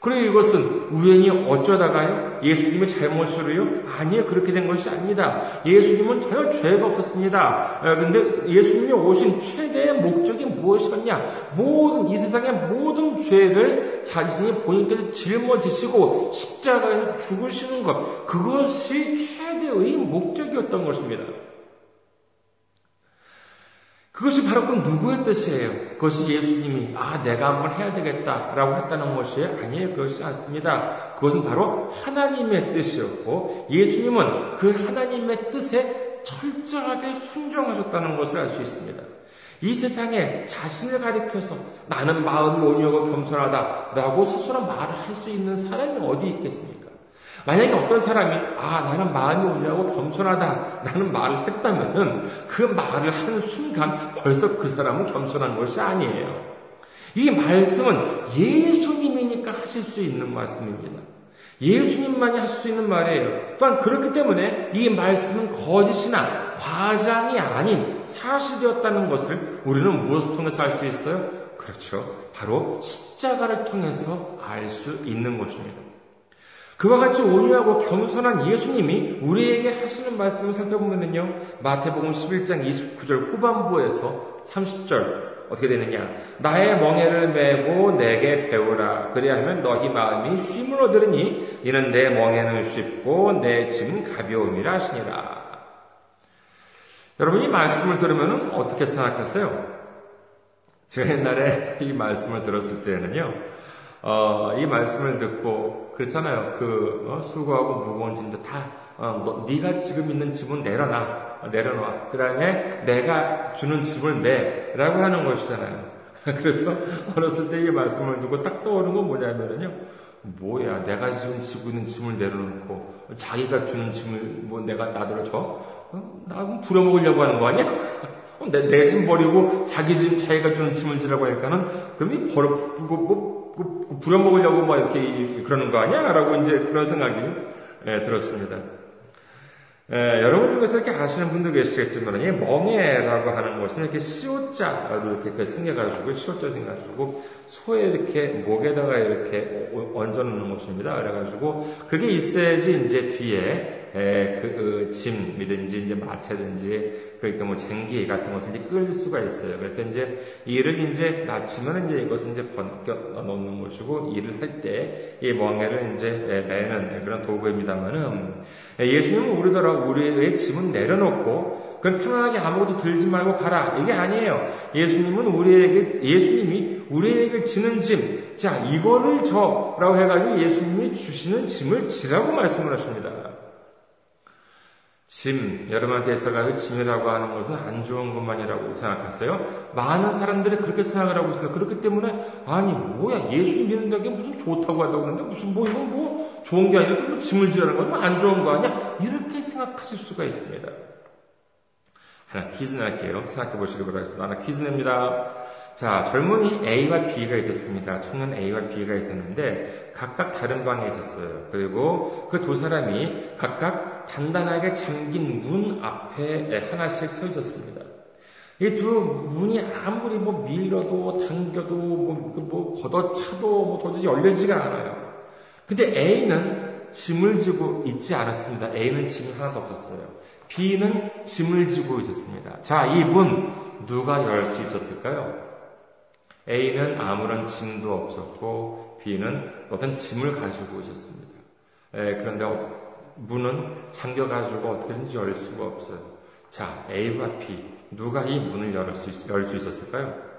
그리고 0.00 0.30
이것은 0.30 0.88
우연히 0.92 1.28
어쩌다가요? 1.28 2.40
예수님의 2.42 2.88
잘못으로요? 2.88 3.82
아니요, 3.98 4.24
그렇게 4.24 4.50
된 4.50 4.66
것이 4.66 4.88
아닙니다. 4.88 5.60
예수님은 5.66 6.22
전혀 6.22 6.50
죄가 6.50 6.86
없었습니다. 6.86 7.80
어, 7.82 7.96
근데 7.96 8.48
예수님이 8.48 8.94
오신 8.94 9.42
최대의 9.42 10.00
목적이 10.00 10.46
무엇이었냐? 10.46 11.52
모든, 11.54 12.08
이 12.08 12.16
세상의 12.16 12.68
모든 12.68 13.18
죄를 13.18 14.02
자신이 14.02 14.62
본인께서 14.62 15.12
짊어지시고 15.12 16.32
십자가에서 16.32 17.18
죽으시는 17.18 17.82
것, 17.82 18.26
그것이 18.26 19.36
최대의 19.36 19.96
목적이었던 19.96 20.82
것입니다. 20.82 21.24
그것이 24.12 24.46
바로 24.46 24.66
그 24.66 24.72
누구의 24.72 25.24
뜻이에요? 25.24 25.89
그것이 26.00 26.32
예수님이, 26.34 26.94
아, 26.96 27.22
내가 27.22 27.48
한번 27.50 27.78
해야 27.78 27.92
되겠다, 27.92 28.54
라고 28.54 28.74
했다는 28.76 29.14
것이 29.16 29.44
아니에요. 29.44 29.90
그것이 29.90 30.24
않습니다. 30.24 31.12
그것은 31.16 31.44
바로 31.44 31.90
하나님의 31.90 32.72
뜻이었고, 32.72 33.66
예수님은 33.70 34.56
그 34.56 34.70
하나님의 34.70 35.50
뜻에 35.50 36.22
철저하게 36.24 37.16
순종하셨다는 37.16 38.16
것을 38.16 38.38
알 38.38 38.48
수 38.48 38.62
있습니다. 38.62 39.02
이 39.60 39.74
세상에 39.74 40.46
자신을 40.46 41.00
가리켜서 41.00 41.54
나는 41.86 42.24
마음이 42.24 42.66
온유하고 42.66 43.10
겸손하다, 43.10 43.90
라고 43.94 44.24
스스로 44.24 44.62
말을 44.62 45.00
할 45.00 45.14
수 45.16 45.28
있는 45.28 45.54
사람이 45.54 45.98
어디 46.06 46.28
있겠습니까? 46.28 46.79
만약에 47.46 47.72
어떤 47.72 47.98
사람이 47.98 48.34
아 48.58 48.80
나는 48.82 49.12
마음이 49.12 49.50
온유하고 49.50 49.94
겸손하다 49.94 50.82
라는 50.84 51.12
말을 51.12 51.46
했다면은 51.46 52.30
그 52.48 52.62
말을 52.62 53.10
하는 53.10 53.40
순간 53.40 54.12
벌써 54.14 54.56
그 54.56 54.68
사람은 54.68 55.06
겸손한 55.12 55.56
것이 55.56 55.80
아니에요. 55.80 56.50
이 57.14 57.30
말씀은 57.30 58.28
예수님이니까 58.36 59.50
하실 59.52 59.82
수 59.82 60.00
있는 60.00 60.32
말씀입니다. 60.32 61.00
예수님만이 61.60 62.38
하실 62.38 62.58
수 62.58 62.68
있는 62.68 62.88
말이에요. 62.88 63.56
또한 63.58 63.80
그렇기 63.80 64.12
때문에 64.14 64.70
이 64.72 64.88
말씀은 64.88 65.52
거짓이나 65.52 66.54
과장이 66.54 67.38
아닌 67.38 68.00
사실이었다는 68.06 69.10
것을 69.10 69.60
우리는 69.64 70.06
무엇을 70.06 70.36
통해서 70.36 70.62
알 70.62 70.78
수 70.78 70.86
있어요? 70.86 71.28
그렇죠. 71.58 72.30
바로 72.34 72.80
십자가를 72.80 73.64
통해서 73.64 74.38
알 74.46 74.68
수 74.68 75.00
있는 75.04 75.38
것입니다. 75.38 75.90
그와 76.80 76.98
같이 76.98 77.20
온유하고 77.20 77.76
겸손한 77.80 78.50
예수님이 78.50 79.18
우리에게 79.20 79.82
하시는 79.82 80.16
말씀을 80.16 80.54
살펴보면요. 80.54 81.34
마태복음 81.62 82.10
11장 82.10 82.64
29절 82.64 83.20
후반부에서 83.20 84.40
30절 84.40 85.50
어떻게 85.50 85.68
되느냐. 85.68 86.08
나의 86.38 86.80
멍에를 86.80 87.34
메고 87.34 87.92
내게 87.92 88.48
배우라. 88.48 89.10
그리하면 89.12 89.60
너희 89.60 89.90
마음이 89.90 90.38
쉼을 90.38 90.82
얻으리니 90.84 91.60
이는 91.64 91.90
내 91.90 92.08
멍에는 92.08 92.62
쉽고 92.62 93.32
내 93.42 93.66
짐은 93.66 94.16
가벼움이라 94.16 94.72
하시니라. 94.72 95.40
여러분 97.20 97.42
이 97.42 97.48
말씀을 97.48 97.98
들으면 97.98 98.52
어떻게 98.52 98.86
생각하세요? 98.86 99.80
제가 100.88 101.10
옛날에 101.10 101.76
이 101.80 101.92
말씀을 101.92 102.46
들었을 102.46 102.84
때는요. 102.84 103.49
어, 104.02 104.52
이 104.58 104.66
말씀을 104.66 105.18
듣고 105.18 105.92
그렇잖아요. 105.96 106.54
그 106.58 107.06
어, 107.08 107.20
수고하고 107.22 107.84
무거운 107.84 108.14
짐도 108.14 108.42
다 108.42 108.66
어, 108.96 109.22
너, 109.24 109.46
네가 109.48 109.78
지금 109.78 110.10
있는 110.10 110.32
짐은 110.32 110.62
내려놔, 110.62 111.38
어, 111.42 111.48
내려놔. 111.50 112.08
그 112.10 112.18
다음에 112.18 112.82
내가 112.86 113.52
주는 113.54 113.82
짐을 113.82 114.22
내라고 114.22 115.02
하는 115.02 115.24
것이잖아요. 115.24 115.90
그래서 116.24 116.72
어렸을 117.16 117.50
때 117.50 117.60
이 117.62 117.70
말씀을 117.70 118.20
두고 118.20 118.42
딱 118.42 118.62
떠오르는 118.62 118.94
건 118.94 119.06
뭐냐면요. 119.06 119.70
뭐야, 120.22 120.82
내가 120.84 121.16
지금 121.18 121.40
지고 121.40 121.70
있는 121.70 121.86
짐을 121.86 122.18
내려놓고 122.18 122.94
자기가 123.16 123.64
주는 123.64 123.90
짐을 123.92 124.20
뭐 124.42 124.60
내가 124.60 124.86
나더러 124.86 125.24
줘? 125.24 125.38
어? 125.92 126.22
나 126.28 126.36
그럼 126.44 126.60
부려먹으려고 126.60 127.22
하는 127.22 127.40
거 127.40 127.46
아니야? 127.48 127.64
어, 128.38 128.46
내, 128.50 128.66
내 128.68 128.90
짐 128.90 129.06
버리고 129.06 129.64
자기 129.66 129.96
짐, 129.96 130.18
자기가 130.26 130.52
주는 130.52 130.74
짐을 130.74 131.00
지라고 131.00 131.24
하니까는 131.26 131.96
그럼 131.96 132.12
이 132.28 132.34
버려, 132.34 132.50
뭐, 132.50 132.76
뭐, 132.80 132.98
뭐, 132.98 133.39
부려먹으려고 134.00 134.66
막 134.66 134.76
이렇게 134.76 135.42
그러는 135.42 135.70
거 135.70 135.78
아니야? 135.78 136.12
라고 136.12 136.36
이제 136.42 136.58
그런 136.58 136.86
생각이 136.86 137.20
예, 137.86 138.04
들었습니다. 138.04 138.56
에, 139.92 140.22
여러분 140.22 140.52
중에서 140.52 140.78
이렇게 140.78 140.92
아시는 140.92 141.30
분도 141.30 141.50
계시겠지만, 141.50 142.20
이 142.20 142.30
멍해라고 142.30 143.30
하는 143.30 143.60
것은 143.60 143.82
이렇게 143.82 143.98
시옷자로 143.98 145.22
이렇게 145.24 145.44
생겨가지고, 145.44 146.12
시옷자 146.12 146.50
생겨가지고, 146.50 147.24
소에 147.46 147.88
이렇게, 147.88 148.28
목에다가 148.28 148.96
이렇게 148.98 149.70
얹어 149.72 150.22
놓는 150.22 150.50
것입니다. 150.50 150.94
그래가지고, 150.94 151.74
그게 151.88 152.06
있어야지 152.08 152.84
이제 152.84 153.10
뒤에, 153.16 153.90
에, 153.96 154.40
그, 154.40 154.54
그, 154.54 154.90
짐이든지, 154.92 155.82
이제 155.82 155.94
마차든지, 155.96 157.09
그러니까 157.20 157.44
뭐 157.44 157.56
쟁기 157.56 158.06
같은 158.06 158.32
것을 158.32 158.48
이제 158.50 158.64
끌 158.70 158.92
수가 158.92 159.20
있어요. 159.20 159.58
그래서 159.58 159.82
이제 159.82 160.40
이를 160.46 160.80
이제 160.88 161.24
낮추면 161.26 161.86
이제 161.86 162.02
이것을 162.02 162.32
이제 162.32 162.48
번껴 162.54 162.94
놓는 162.94 163.60
것이고, 163.62 164.12
일을 164.16 164.40
할 164.40 164.60
때 164.62 165.18
이 165.20 165.32
멍해를 165.32 165.94
이제 165.94 166.10
매는 166.48 167.04
그런 167.04 167.22
도구입니다만은, 167.22 168.34
예수님은 168.80 169.36
우리더러 169.36 169.84
우리의 169.86 170.34
짐은 170.36 170.72
내려놓고, 170.72 171.78
그건 171.82 172.00
편안하게 172.00 172.38
아무것도 172.38 172.76
들지 172.78 173.06
말고 173.06 173.34
가라. 173.36 173.78
이게 173.82 173.92
아니에요. 173.92 174.52
예수님은 174.74 175.26
우리에게, 175.26 176.02
예수님이 176.02 176.80
우리에게 176.90 177.44
지는 177.44 177.80
짐, 177.80 178.36
자, 178.36 178.58
이거를 178.64 179.18
저라고 179.24 179.96
해가지고 179.96 180.42
예수님이 180.42 180.94
주시는 180.94 181.46
짐을 181.46 181.88
지라고 181.88 182.32
말씀을 182.32 182.72
하십니다. 182.72 183.29
짐, 185.12 185.66
여러분한테 185.68 186.12
있어가지고 186.12 186.56
짐이라고 186.56 187.10
하는 187.10 187.34
것은 187.34 187.56
안 187.56 187.84
좋은 187.84 188.14
것만이라고 188.14 188.76
생각하세요? 188.76 189.70
많은 189.74 190.12
사람들이 190.12 190.58
그렇게 190.58 190.84
생각을 190.84 191.16
하고 191.16 191.30
있습니다. 191.30 191.52
그렇기 191.52 191.80
때문에, 191.80 192.42
아니, 192.46 192.72
뭐야, 192.72 193.28
예수 193.32 193.50
믿는다는 193.58 194.04
게 194.04 194.08
무슨 194.08 194.38
좋다고 194.38 194.84
한다고 194.84 195.02
그러는데, 195.02 195.24
무슨 195.24 195.52
뭐, 195.52 195.68
이건 195.68 195.90
뭐, 195.90 196.42
좋은 196.44 196.70
게 196.70 196.78
아니라, 196.78 197.08
뭐 197.08 197.18
짐을 197.18 197.50
지라는 197.50 197.76
건 197.76 197.90
안 198.00 198.18
좋은 198.18 198.44
거 198.44 198.52
아니야? 198.52 198.96
이렇게 199.02 199.40
생각하실 199.40 199.98
수가 199.98 200.22
있습니다. 200.22 200.68
하나 202.28 202.48
퀴즈 202.50 202.74
낼게요. 202.80 203.26
생각해 203.26 203.58
보시기 203.58 203.84
바라겠습니다. 203.84 204.22
하나 204.24 204.38
퀴즈 204.38 204.62
냅니다. 204.62 205.34
자, 205.74 206.04
젊은이 206.04 206.68
A와 206.68 207.06
B가 207.06 207.34
있었습니다. 207.36 208.00
청년 208.02 208.32
A와 208.32 208.68
B가 208.68 208.94
있었는데 208.94 209.92
각각 209.96 210.32
다른 210.38 210.64
방에 210.64 210.86
있었어요. 210.86 211.48
그리고 211.50 212.28
그 212.30 212.40
두 212.40 212.54
사람이 212.56 213.30
각각 213.38 213.89
단단하게 214.14 214.74
잠긴 214.74 215.40
문 215.40 215.82
앞에 215.82 216.68
하나씩 216.70 217.08
서 217.08 217.26
있었습니다. 217.26 217.80
이 218.62 218.74
두 218.74 218.90
문이 219.30 219.58
아무리 219.72 220.18
뭐 220.18 220.46
밀려도 220.46 221.26
당겨도 221.26 221.74
뭐, 221.74 222.32
그뭐 222.34 222.82
걷어차도 222.82 223.40
뭐 223.40 223.78
도저히 223.82 224.04
열리지가 224.04 224.54
않아요. 224.54 225.10
근데 225.66 225.96
A는 225.98 226.90
짐을 226.92 227.38
지고 227.38 227.82
있지 227.86 228.14
않았습니다. 228.14 228.74
A는 228.74 229.06
짐이 229.06 229.32
하나도 229.38 229.60
없었어요. 229.60 230.00
B는 230.48 231.24
짐을 231.24 231.68
지고 231.68 232.00
있었습니다. 232.00 232.60
자, 232.62 232.84
이 232.86 233.04
문 233.04 233.52
누가 233.86 234.22
열 234.24 234.44
수 234.54 234.60
있었을까요? 234.60 235.32
A는 236.48 237.00
아무런 237.00 237.46
짐도 237.46 237.92
없었고 237.94 238.98
B는 239.02 239.50
어떤 239.70 239.94
짐을 239.94 240.34
가지고 240.38 240.80
있었습니다. 240.80 241.28
에, 241.94 242.16
그런데 242.16 242.44
문은 243.20 243.92
잠겨가지고 243.92 244.68
어떻게든지 244.68 245.16
열 245.16 245.34
수가 245.34 245.66
없어요. 245.66 246.18
자, 246.50 246.86
A와 246.90 247.38
B 247.38 247.78
누가 247.90 248.24
이 248.24 248.38
문을 248.38 248.74
열 248.74 248.94
수, 248.94 249.10
있, 249.10 249.28
열수 249.28 249.56
있었을까요? 249.56 250.30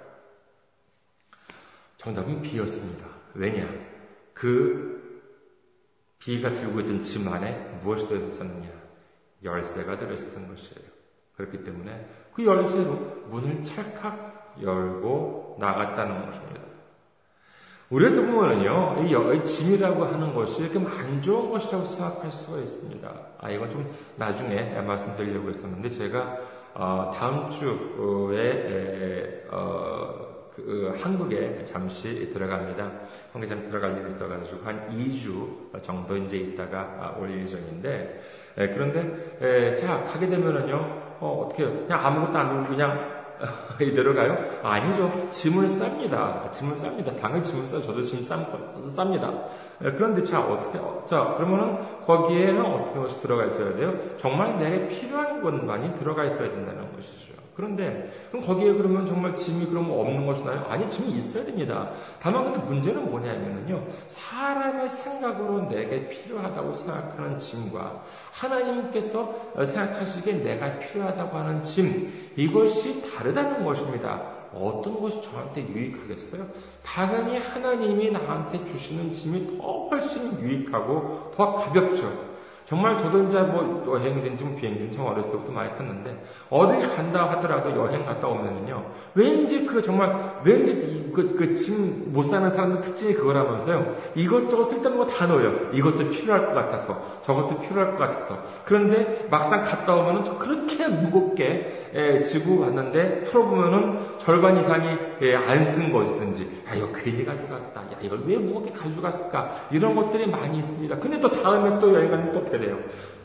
정답은 1.97 2.41
B였습니다. 2.41 3.07
왜냐? 3.33 3.67
그 4.33 5.21
B가 6.19 6.53
들고 6.53 6.79
있던 6.81 7.03
짐 7.03 7.27
안에 7.27 7.79
무엇이 7.83 8.07
들어있었느냐? 8.07 8.69
열쇠가 9.43 9.97
들어있었던 9.97 10.47
것이에요. 10.47 10.89
그렇기 11.35 11.63
때문에 11.63 12.07
그 12.33 12.45
열쇠로 12.45 12.95
문을 13.29 13.63
찰칵 13.63 14.59
열고 14.61 15.57
나갔다는 15.59 16.25
것입니다. 16.25 16.70
우리가 17.91 18.21
보면은요, 18.21 19.05
이 19.05 19.43
짐이라고 19.43 20.05
하는 20.05 20.33
것이 20.33 20.63
이렇게 20.63 20.79
안 20.79 21.21
좋은 21.21 21.51
것이라고 21.51 21.83
생각할 21.83 22.31
수가 22.31 22.59
있습니다. 22.59 23.11
아, 23.37 23.49
이건 23.49 23.69
좀 23.69 23.91
나중에 24.15 24.79
말씀드리려고 24.79 25.49
했었는데, 25.49 25.89
제가, 25.89 26.37
어, 26.73 27.11
다음 27.13 27.49
주에, 27.49 29.45
어, 29.51 30.31
그, 30.55 30.97
한국에 31.01 31.65
잠시 31.65 32.31
들어갑니다. 32.31 32.91
한국에 33.33 33.47
잠시 33.47 33.69
들어갈 33.69 33.97
일이 33.97 34.07
있어가지고, 34.07 34.65
한 34.65 34.89
2주 34.89 35.83
정도 35.83 36.15
이제 36.15 36.37
있다가 36.37 37.17
올 37.19 37.29
예정인데, 37.41 38.21
에, 38.57 38.67
그런데, 38.69 39.37
에, 39.41 39.75
자, 39.75 40.05
가게 40.05 40.27
되면은요, 40.27 40.75
어, 41.19 41.45
어떻게, 41.45 41.65
그냥 41.65 42.05
아무것도 42.05 42.37
안 42.37 42.49
들고 42.51 42.67
그냥 42.69 43.20
이대로 43.81 44.13
가요? 44.13 44.37
아니죠. 44.63 45.29
짐을 45.31 45.65
쌉니다. 45.67 46.51
짐을 46.51 46.75
쌉니다. 46.75 47.19
당연히 47.19 47.43
짐을 47.43 47.67
싸요. 47.67 47.81
저도 47.81 48.01
짐 48.03 48.21
쌉, 48.21 48.45
쌉니다. 48.65 49.43
예, 49.83 49.91
그런데 49.91 50.23
자, 50.23 50.41
어떻게, 50.41 50.79
자, 51.07 51.35
그러면은 51.37 51.79
거기에는 52.05 52.63
어떻게 52.63 52.99
것이 52.99 53.21
들어가 53.21 53.45
있어야 53.45 53.75
돼요? 53.75 53.93
정말 54.17 54.59
내게 54.59 54.87
필요한 54.87 55.41
것만이 55.41 55.97
들어가 55.97 56.25
있어야 56.25 56.49
된다는 56.49 56.91
것이죠. 56.93 57.30
그런데, 57.55 58.11
그럼 58.29 58.45
거기에 58.45 58.73
그러면 58.73 59.05
정말 59.05 59.35
짐이 59.35 59.65
그럼 59.67 59.91
없는 59.91 60.25
것이나요? 60.25 60.65
아니, 60.69 60.89
짐이 60.89 61.11
있어야 61.11 61.45
됩니다. 61.45 61.91
다만 62.21 62.45
근데 62.45 62.59
문제는 62.59 63.09
뭐냐면요. 63.09 63.83
사람의 64.07 64.89
생각으로 64.89 65.69
내게 65.69 66.07
필요하다고 66.07 66.73
생각하는 66.73 67.37
짐과 67.37 68.03
하나님께서 68.31 69.53
생각하시기에 69.65 70.43
내가 70.43 70.79
필요하다고 70.79 71.37
하는 71.37 71.63
짐, 71.63 72.31
이것이 72.35 73.03
다르다는 73.11 73.65
것입니다. 73.65 74.41
어떤 74.53 74.99
것이 74.99 75.21
저한테 75.21 75.61
유익하겠어요? 75.67 76.45
당연히 76.83 77.37
하나님이 77.37 78.11
나한테 78.11 78.65
주시는 78.65 79.11
짐이 79.11 79.57
더 79.57 79.87
훨씬 79.87 80.39
유익하고 80.39 81.31
더 81.35 81.55
가볍죠. 81.55 82.31
정말 82.65 82.97
저도 82.97 83.23
이제 83.23 83.39
뭐 83.39 83.83
여행이든지 83.87 84.43
뭐 84.43 84.55
비행기든 84.55 84.91
참 84.93 85.05
어렸을 85.05 85.31
때부터 85.31 85.51
많이 85.51 85.69
탔는데 85.77 86.23
어딜 86.49 86.79
간다 86.95 87.29
하더라도 87.31 87.71
여행 87.75 88.05
갔다 88.05 88.27
오면은요 88.27 88.83
왠지 89.13 89.65
그 89.65 89.81
정말 89.81 90.39
왠지 90.43 91.01
그그 91.11 91.55
짐못 91.55 92.25
사는 92.27 92.49
사람들 92.49 92.81
특징이 92.81 93.13
그거라면서요. 93.13 93.95
이것저것 94.15 94.63
쓸데없는 94.65 95.05
거 95.05 95.11
다 95.11 95.27
넣어요. 95.27 95.69
이것도 95.73 96.09
필요할 96.09 96.45
것 96.47 96.53
같아서 96.53 97.19
저것도 97.23 97.59
필요할 97.59 97.97
것 97.97 97.97
같아서. 97.97 98.37
그런데 98.63 99.27
막상 99.29 99.63
갔다 99.65 99.93
오면은 99.93 100.23
그렇게 100.39 100.87
무겁게 100.87 101.89
에, 101.93 102.21
지고 102.21 102.61
갔는데 102.61 103.23
풀어보면은 103.23 103.99
절반 104.19 104.57
이상이 104.57 104.97
예, 105.21 105.35
안쓴 105.35 105.91
것이든지 105.91 106.63
아 106.69 106.75
이거 106.75 106.87
괜히 106.93 107.25
가져갔다. 107.25 107.81
야 107.81 107.97
이걸 108.01 108.21
왜 108.25 108.37
무겁게 108.37 108.71
가져갔을까? 108.71 109.67
이런 109.71 109.95
것들이 109.95 110.27
많이 110.27 110.59
있습니다. 110.59 110.95
근데 110.97 111.19
또 111.19 111.29
다음에 111.29 111.77
또 111.79 111.93
여행 111.93 112.09
가면 112.09 112.31
또 112.31 112.45
그래요. 112.61 112.77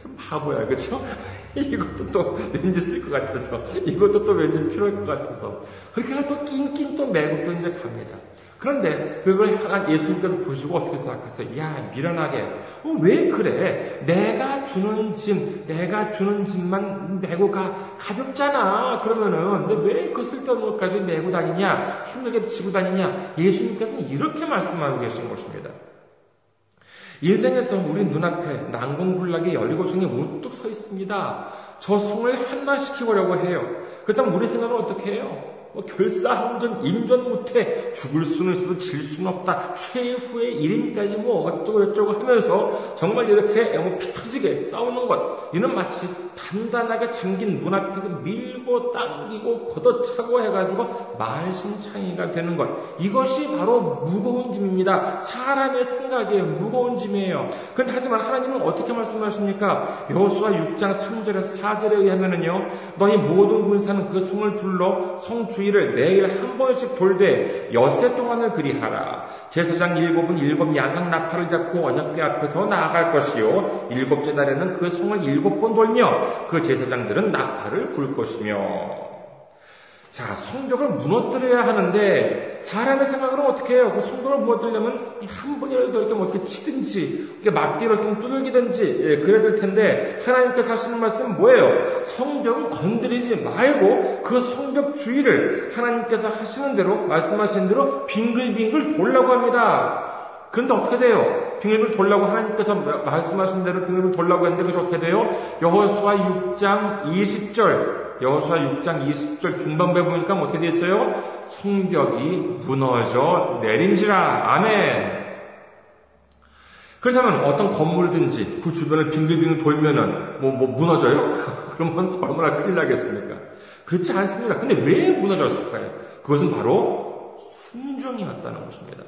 좀 0.02 0.16
바보야, 0.16 0.66
그쵸? 0.66 1.00
이것도 1.54 2.10
또 2.10 2.38
왠지 2.52 2.80
쓸 2.80 3.02
것 3.02 3.10
같아서, 3.10 3.62
이것도 3.84 4.24
또 4.24 4.32
왠지 4.32 4.66
필요할 4.68 4.96
것 4.96 5.06
같아서, 5.06 5.62
그렇게 5.94 6.26
또 6.26 6.44
낑낑 6.44 6.96
또 6.96 7.06
메고 7.06 7.44
또 7.44 7.52
이제 7.52 7.70
갑니다. 7.72 8.16
그런데 8.58 9.20
그걸 9.22 9.54
하나 9.56 9.88
예수님께서 9.90 10.38
보시고 10.38 10.78
어떻게 10.78 10.96
생각했어요? 10.96 11.58
야, 11.58 11.90
미련하게. 11.94 12.40
어, 12.84 12.96
왜 13.02 13.28
그래? 13.28 14.02
내가 14.06 14.64
주는 14.64 15.14
짐, 15.14 15.64
내가 15.66 16.10
주는 16.10 16.42
짐만 16.44 17.20
메고 17.20 17.50
가. 17.50 17.76
가볍잖아. 17.98 18.98
그러면은, 19.02 19.66
근데 19.66 19.86
왜 19.86 20.06
그 20.16 20.24
쓸데없는 20.24 20.70
것까지 20.70 21.00
메고 21.00 21.30
다니냐? 21.30 22.04
힘들게 22.06 22.46
지고 22.46 22.72
다니냐? 22.72 23.34
예수님께서는 23.36 24.08
이렇게 24.08 24.46
말씀하고 24.46 24.98
계신 25.00 25.28
것입니다. 25.28 25.68
인생에서 27.20 27.76
우리 27.88 28.04
눈앞에 28.04 28.68
난공불락의 28.70 29.54
여리고성이 29.54 30.04
우뚝 30.04 30.54
서 30.54 30.68
있습니다. 30.68 31.52
저 31.80 31.98
성을 31.98 32.50
한마시키려고 32.50 33.36
해요. 33.36 33.62
그렇다면 34.04 34.34
우리 34.34 34.46
생각은 34.46 34.76
어떻게 34.76 35.12
해요? 35.12 35.55
뭐 35.76 35.84
결사항전, 35.84 36.86
임전무태, 36.86 37.92
죽을 37.92 38.24
수는 38.24 38.54
있어도 38.54 38.78
질 38.78 39.02
수는 39.02 39.30
없다. 39.30 39.74
최후의 39.74 40.54
일인까지 40.54 41.16
뭐 41.16 41.44
어쩌고 41.44 41.86
저쩌고 41.86 42.12
하면서 42.14 42.94
정말 42.94 43.28
이렇게 43.28 43.76
뭐 43.76 43.98
피터지게 43.98 44.64
싸우는 44.64 45.06
것. 45.06 45.50
이는 45.52 45.74
마치 45.74 46.06
단단하게 46.34 47.10
잠긴 47.10 47.60
문 47.60 47.74
앞에서 47.74 48.08
밀고 48.08 48.90
당기고 48.92 49.66
걷어차고 49.68 50.40
해가지고 50.40 51.16
만신창이가 51.18 52.32
되는 52.32 52.56
것. 52.56 52.68
이것이 52.98 53.46
바로 53.54 54.06
무거운 54.06 54.50
짐입니다. 54.50 55.20
사람의 55.20 55.84
생각에 55.84 56.40
무거운 56.40 56.96
짐이에요. 56.96 57.50
근데 57.74 57.92
하지만 57.94 58.22
하나님은 58.22 58.62
어떻게 58.62 58.94
말씀하십니까? 58.94 60.06
여호수아 60.10 60.52
6장 60.52 60.94
3절에서 60.94 61.60
4절에 61.60 61.98
의하면은요. 61.98 62.68
너희 62.98 63.18
모든 63.18 63.68
군사는 63.68 64.08
그 64.08 64.22
성을 64.22 64.56
둘러 64.56 65.18
성주 65.18 65.65
위를 65.66 65.92
매일 65.92 66.26
한 66.40 66.56
번씩 66.56 66.96
돌되 66.96 67.70
엿새 67.72 68.16
동안을 68.16 68.52
그리하라. 68.52 69.26
제사장 69.50 69.96
일곱은 69.96 70.38
일곱 70.38 70.74
양양 70.74 71.10
나팔을 71.10 71.48
잡고 71.48 71.86
언약궤 71.86 72.22
앞에서 72.22 72.66
나아갈 72.66 73.12
것이요. 73.12 73.88
일곱째 73.90 74.34
달에는 74.34 74.78
그 74.78 74.88
성을 74.88 75.22
일곱 75.24 75.60
번 75.60 75.74
돌며 75.74 76.46
그 76.48 76.62
제사장들은 76.62 77.32
나팔을 77.32 77.90
불 77.90 78.14
것이며 78.14 79.05
자, 80.16 80.34
성벽을 80.34 80.92
무너뜨려야 80.92 81.66
하는데 81.66 82.58
사람의 82.62 83.04
생각으로 83.04 83.48
어떻게 83.48 83.74
해요? 83.74 83.92
그 83.94 84.00
성벽을 84.00 84.38
무너뜨리려면 84.38 85.10
한 85.28 85.60
번이라도 85.60 85.98
이렇게 85.98 86.14
뭐 86.14 86.26
어떻게 86.26 86.42
치든지, 86.42 87.32
이렇게 87.34 87.50
막기로 87.50 87.98
좀 87.98 88.18
두들기든지 88.18 89.00
예, 89.02 89.16
그래야 89.18 89.42
될 89.42 89.56
텐데 89.56 90.22
하나님께서 90.24 90.72
하시는 90.72 90.98
말씀은 90.98 91.36
뭐예요? 91.36 92.02
성벽을 92.16 92.70
건드리지 92.70 93.42
말고 93.42 94.22
그 94.24 94.40
성벽 94.40 94.96
주위를 94.96 95.72
하나님께서 95.74 96.28
하시는 96.28 96.74
대로 96.74 96.96
말씀하신 96.96 97.68
대로 97.68 98.06
빙글빙글 98.06 98.96
돌라고 98.96 99.30
합니다. 99.34 100.14
그런데 100.50 100.72
어떻게 100.72 100.96
돼요? 100.96 101.58
빙글빙글 101.60 101.94
돌라고 101.94 102.24
하나님께서 102.24 102.74
말씀하신 102.74 103.64
대로 103.64 103.80
빙글빙글 103.80 104.12
돌라고 104.12 104.46
했는데 104.46 104.62
그것이 104.62 104.78
어떻게 104.78 104.98
돼요? 104.98 105.28
여호수아 105.60 106.56
6장 106.56 107.04
20절 107.04 108.05
여호수아 108.20 108.56
6장 108.56 109.08
20절 109.08 109.58
중반부에 109.58 110.02
보니까 110.02 110.34
뭐 110.34 110.44
어떻게 110.44 110.58
되어 110.60 110.68
있어요? 110.68 111.22
성벽이 111.44 112.36
무너져 112.66 113.60
내린지라. 113.62 114.54
아멘. 114.54 115.26
그렇다면 117.00 117.44
어떤 117.44 117.72
건물이든지 117.72 118.60
그 118.64 118.72
주변을 118.72 119.10
빙글빙글 119.10 119.62
돌면은 119.62 120.40
뭐, 120.40 120.50
뭐 120.52 120.68
무너져요? 120.68 121.34
그러면 121.76 122.22
얼마나 122.24 122.56
큰일 122.56 122.74
나겠습니까? 122.74 123.36
그렇지 123.84 124.12
않습니다. 124.12 124.58
근데 124.58 124.74
왜 124.74 125.10
무너졌을까요? 125.12 125.90
그것은 126.22 126.50
바로 126.50 127.36
순종이었다는 127.70 128.64
것입니다. 128.64 129.04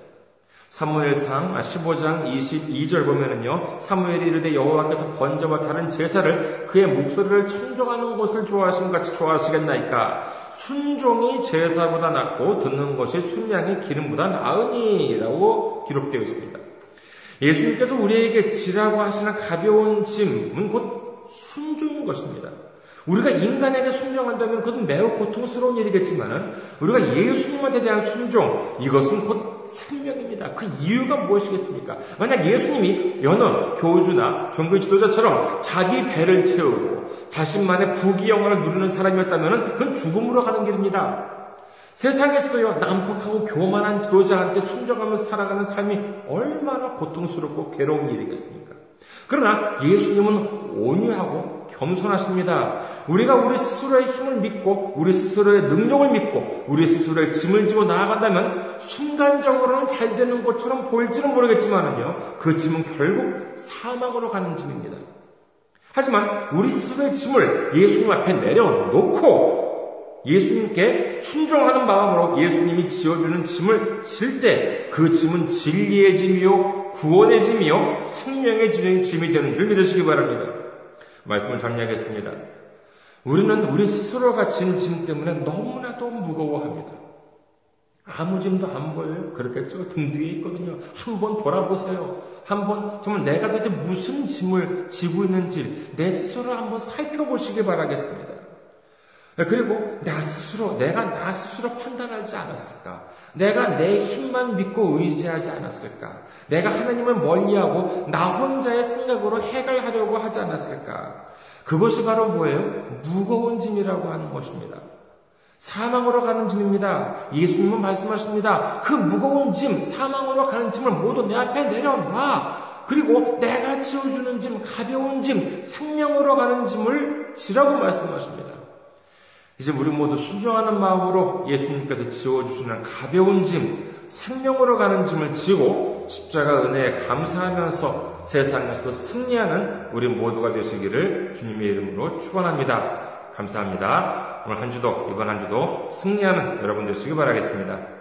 사무엘상 0.79 1.61
15장 1.61 2.33
22절 2.37 3.05
보면은요, 3.05 3.79
사무엘이 3.81 4.29
이르되 4.29 4.55
여호와께서 4.55 5.15
번제와 5.15 5.67
다른 5.67 5.91
제사를 5.91 6.69
그의 6.69 6.87
목소리를 6.87 7.49
청정하는 7.49 8.17
것을 8.17 8.47
좋아하신 8.47 8.93
같이 8.93 9.13
좋아하시겠나이까? 9.17 10.33
순종이 10.53 11.43
제사보다 11.43 12.11
낫고 12.11 12.61
듣는 12.61 12.97
것이 12.97 13.21
순양의 13.21 13.89
기름보다 13.89 14.29
나으니라고 14.29 15.85
기록되어 15.89 16.21
있습니다. 16.21 16.61
예수님께서 17.43 17.97
우리에게 17.97 18.51
지라고 18.51 19.01
하시는 19.01 19.35
가벼운 19.35 20.05
짐은 20.05 20.71
곧 20.71 21.27
순종인 21.29 22.07
것입니다. 22.07 22.51
우리가 23.05 23.31
인간에게 23.31 23.91
순종한다면 23.91 24.59
그것은 24.59 24.87
매우 24.87 25.11
고통스러운 25.17 25.79
일이겠지만 25.79 26.55
우리가 26.79 27.17
예수님한테 27.17 27.81
대한 27.83 28.07
순종 28.07 28.77
이것은 28.81 29.27
곧 29.27 29.48
생명입니다. 29.69 30.55
그 30.55 30.67
이유가 30.81 31.17
무엇이겠습니까? 31.17 31.99
만약 32.19 32.45
예수님이 32.45 33.23
여느 33.23 33.75
교주나 33.79 34.51
종교 34.53 34.79
지도자처럼 34.79 35.61
자기 35.63 36.05
배를 36.07 36.45
채우고 36.45 37.29
자신만의 37.31 37.95
부귀영화를 37.95 38.63
누리는 38.63 38.89
사람이었다면 38.89 39.77
그건 39.77 39.95
죽음으로 39.95 40.43
가는 40.43 40.65
길입니다. 40.65 41.37
세상에서도요, 41.95 42.75
난폭하고 42.79 43.45
교만한 43.45 44.01
지도자한테 44.03 44.61
순종하면서 44.61 45.25
살아가는 45.25 45.65
삶이 45.65 45.99
얼마나 46.29 46.93
고통스럽고 46.93 47.73
괴로운 47.73 48.11
일이겠습니까? 48.11 48.78
그러나 49.27 49.77
예수님은 49.83 50.71
온유하고 50.77 51.59
겸손하십니다. 51.79 52.83
우리가 53.09 53.35
우리 53.37 53.57
스스로의 53.57 54.07
힘을 54.07 54.41
믿고 54.41 54.95
우리 54.97 55.13
스스로의 55.13 55.63
능력을 55.63 56.11
믿고 56.11 56.65
우리 56.67 56.87
스스로의 56.87 57.33
짐을 57.35 57.69
지고 57.69 57.85
나아간다면 57.85 58.81
순간적으로는 58.81 59.87
잘 59.87 60.17
되는 60.17 60.43
것처럼 60.43 60.89
보일지는 60.91 61.35
모르겠지만은요. 61.35 62.37
그 62.39 62.57
짐은 62.57 62.85
결국 62.97 63.57
사망으로 63.57 64.31
가는 64.31 64.57
짐입니다. 64.57 64.97
하지만 65.93 66.49
우리 66.53 66.71
스스로의 66.71 67.15
짐을 67.15 67.73
예수님 67.75 68.11
앞에 68.11 68.33
내려놓고 68.33 69.69
예수님께 70.27 71.21
순종하는 71.23 71.87
마음으로 71.87 72.43
예수님이 72.43 72.89
지어주는 72.89 73.45
짐을 73.45 74.03
질 74.03 74.41
때 74.41 74.91
그 74.91 75.13
짐은 75.13 75.49
진리의 75.49 76.17
짐이요, 76.17 76.88
구원의 77.01 77.45
짐이요, 77.45 78.07
생명의 78.07 78.73
짐이 78.73 79.33
되는 79.33 79.55
줄 79.55 79.67
믿으시기 79.67 80.05
바랍니다. 80.05 80.53
말씀을 81.25 81.59
정리하겠습니다. 81.61 82.33
우리는 83.25 83.65
우리 83.67 83.87
스스로가 83.87 84.49
진짐 84.49 85.07
때문에 85.07 85.35
너무나도 85.45 86.09
무거워합니다. 86.09 86.93
아무 88.05 88.41
짐도 88.41 88.67
안 88.67 88.95
보여요. 88.95 89.33
그렇겠죠? 89.35 89.89
등 89.89 90.13
뒤에 90.13 90.31
있거든요. 90.39 90.79
한번 90.95 91.43
돌아보세요. 91.43 92.23
한번 92.45 93.03
정말 93.03 93.25
내가 93.25 93.53
도대체 93.53 93.69
무슨 93.69 94.27
짐을 94.27 94.89
지고 94.89 95.25
있는지 95.25 95.93
내 95.95 96.11
스스로 96.11 96.53
한번 96.53 96.79
살펴보시기 96.79 97.65
바라겠습니다. 97.65 98.38
네, 99.39 99.45
그리고 99.45 100.01
나 100.05 100.21
스스로, 100.21 100.77
내가 100.79 101.05
나 101.05 101.31
스스로 101.31 101.71
판단하지 101.75 102.35
않았을까? 102.35 103.03
내가 103.35 103.77
내 103.77 104.05
힘만 104.05 104.57
믿고 104.57 104.99
의지하지 104.99 105.49
않았을까? 105.49 106.13
내가 106.49 106.71
하나님을 106.73 107.15
멀리하고 107.15 108.09
나 108.11 108.37
혼자의 108.37 108.83
생각으로 108.83 109.41
해결하려고 109.41 110.19
하지 110.19 110.41
않았을까? 110.41 111.27
그것이 111.65 112.05
바로 112.05 112.31
뭐예요? 112.31 112.59
무거운 113.05 113.61
짐이라고 113.61 114.11
하는 114.11 114.33
것입니다. 114.33 114.79
사망으로 115.57 116.23
가는 116.23 116.49
짐입니다. 116.49 117.29
예수님은 117.33 117.81
말씀하십니다. 117.81 118.81
그 118.83 118.93
무거운 118.93 119.53
짐, 119.53 119.85
사망으로 119.85 120.45
가는 120.45 120.73
짐을 120.73 120.91
모두 120.91 121.25
내 121.29 121.37
앞에 121.37 121.63
내려놔. 121.63 122.87
그리고 122.89 123.39
내가 123.39 123.81
지어주는 123.81 124.41
짐, 124.41 124.61
가벼운 124.65 125.23
짐, 125.23 125.63
생명으로 125.65 126.35
가는 126.35 126.67
짐을 126.67 127.35
지라고 127.37 127.77
말씀하십니다. 127.77 128.58
이제 129.59 129.73
우리 129.73 129.91
모두 129.91 130.17
순종하는 130.17 130.79
마음으로 130.79 131.45
예수님께서 131.49 132.11
지어주시는 132.11 132.83
가벼운 132.85 133.43
짐, 133.43 133.93
생명으로 134.09 134.79
가는 134.79 135.05
짐을 135.05 135.33
지고 135.33 136.07
십자가 136.09 136.63
은혜에 136.63 137.07
감사하면서 137.07 138.21
세상에서 138.23 138.91
승리하는 138.91 139.89
우리 139.93 140.09
모두가 140.09 140.53
되시기를 140.53 141.35
주님의 141.35 141.69
이름으로 141.69 142.19
축원합니다. 142.19 143.33
감사합니다. 143.35 144.45
오늘 144.47 144.61
한 144.61 144.71
주도 144.71 145.09
이번 145.13 145.29
한 145.29 145.41
주도 145.41 145.89
승리하는 145.91 146.63
여러분 146.63 146.87
되시기 146.87 147.15
바라겠습니다. 147.15 147.98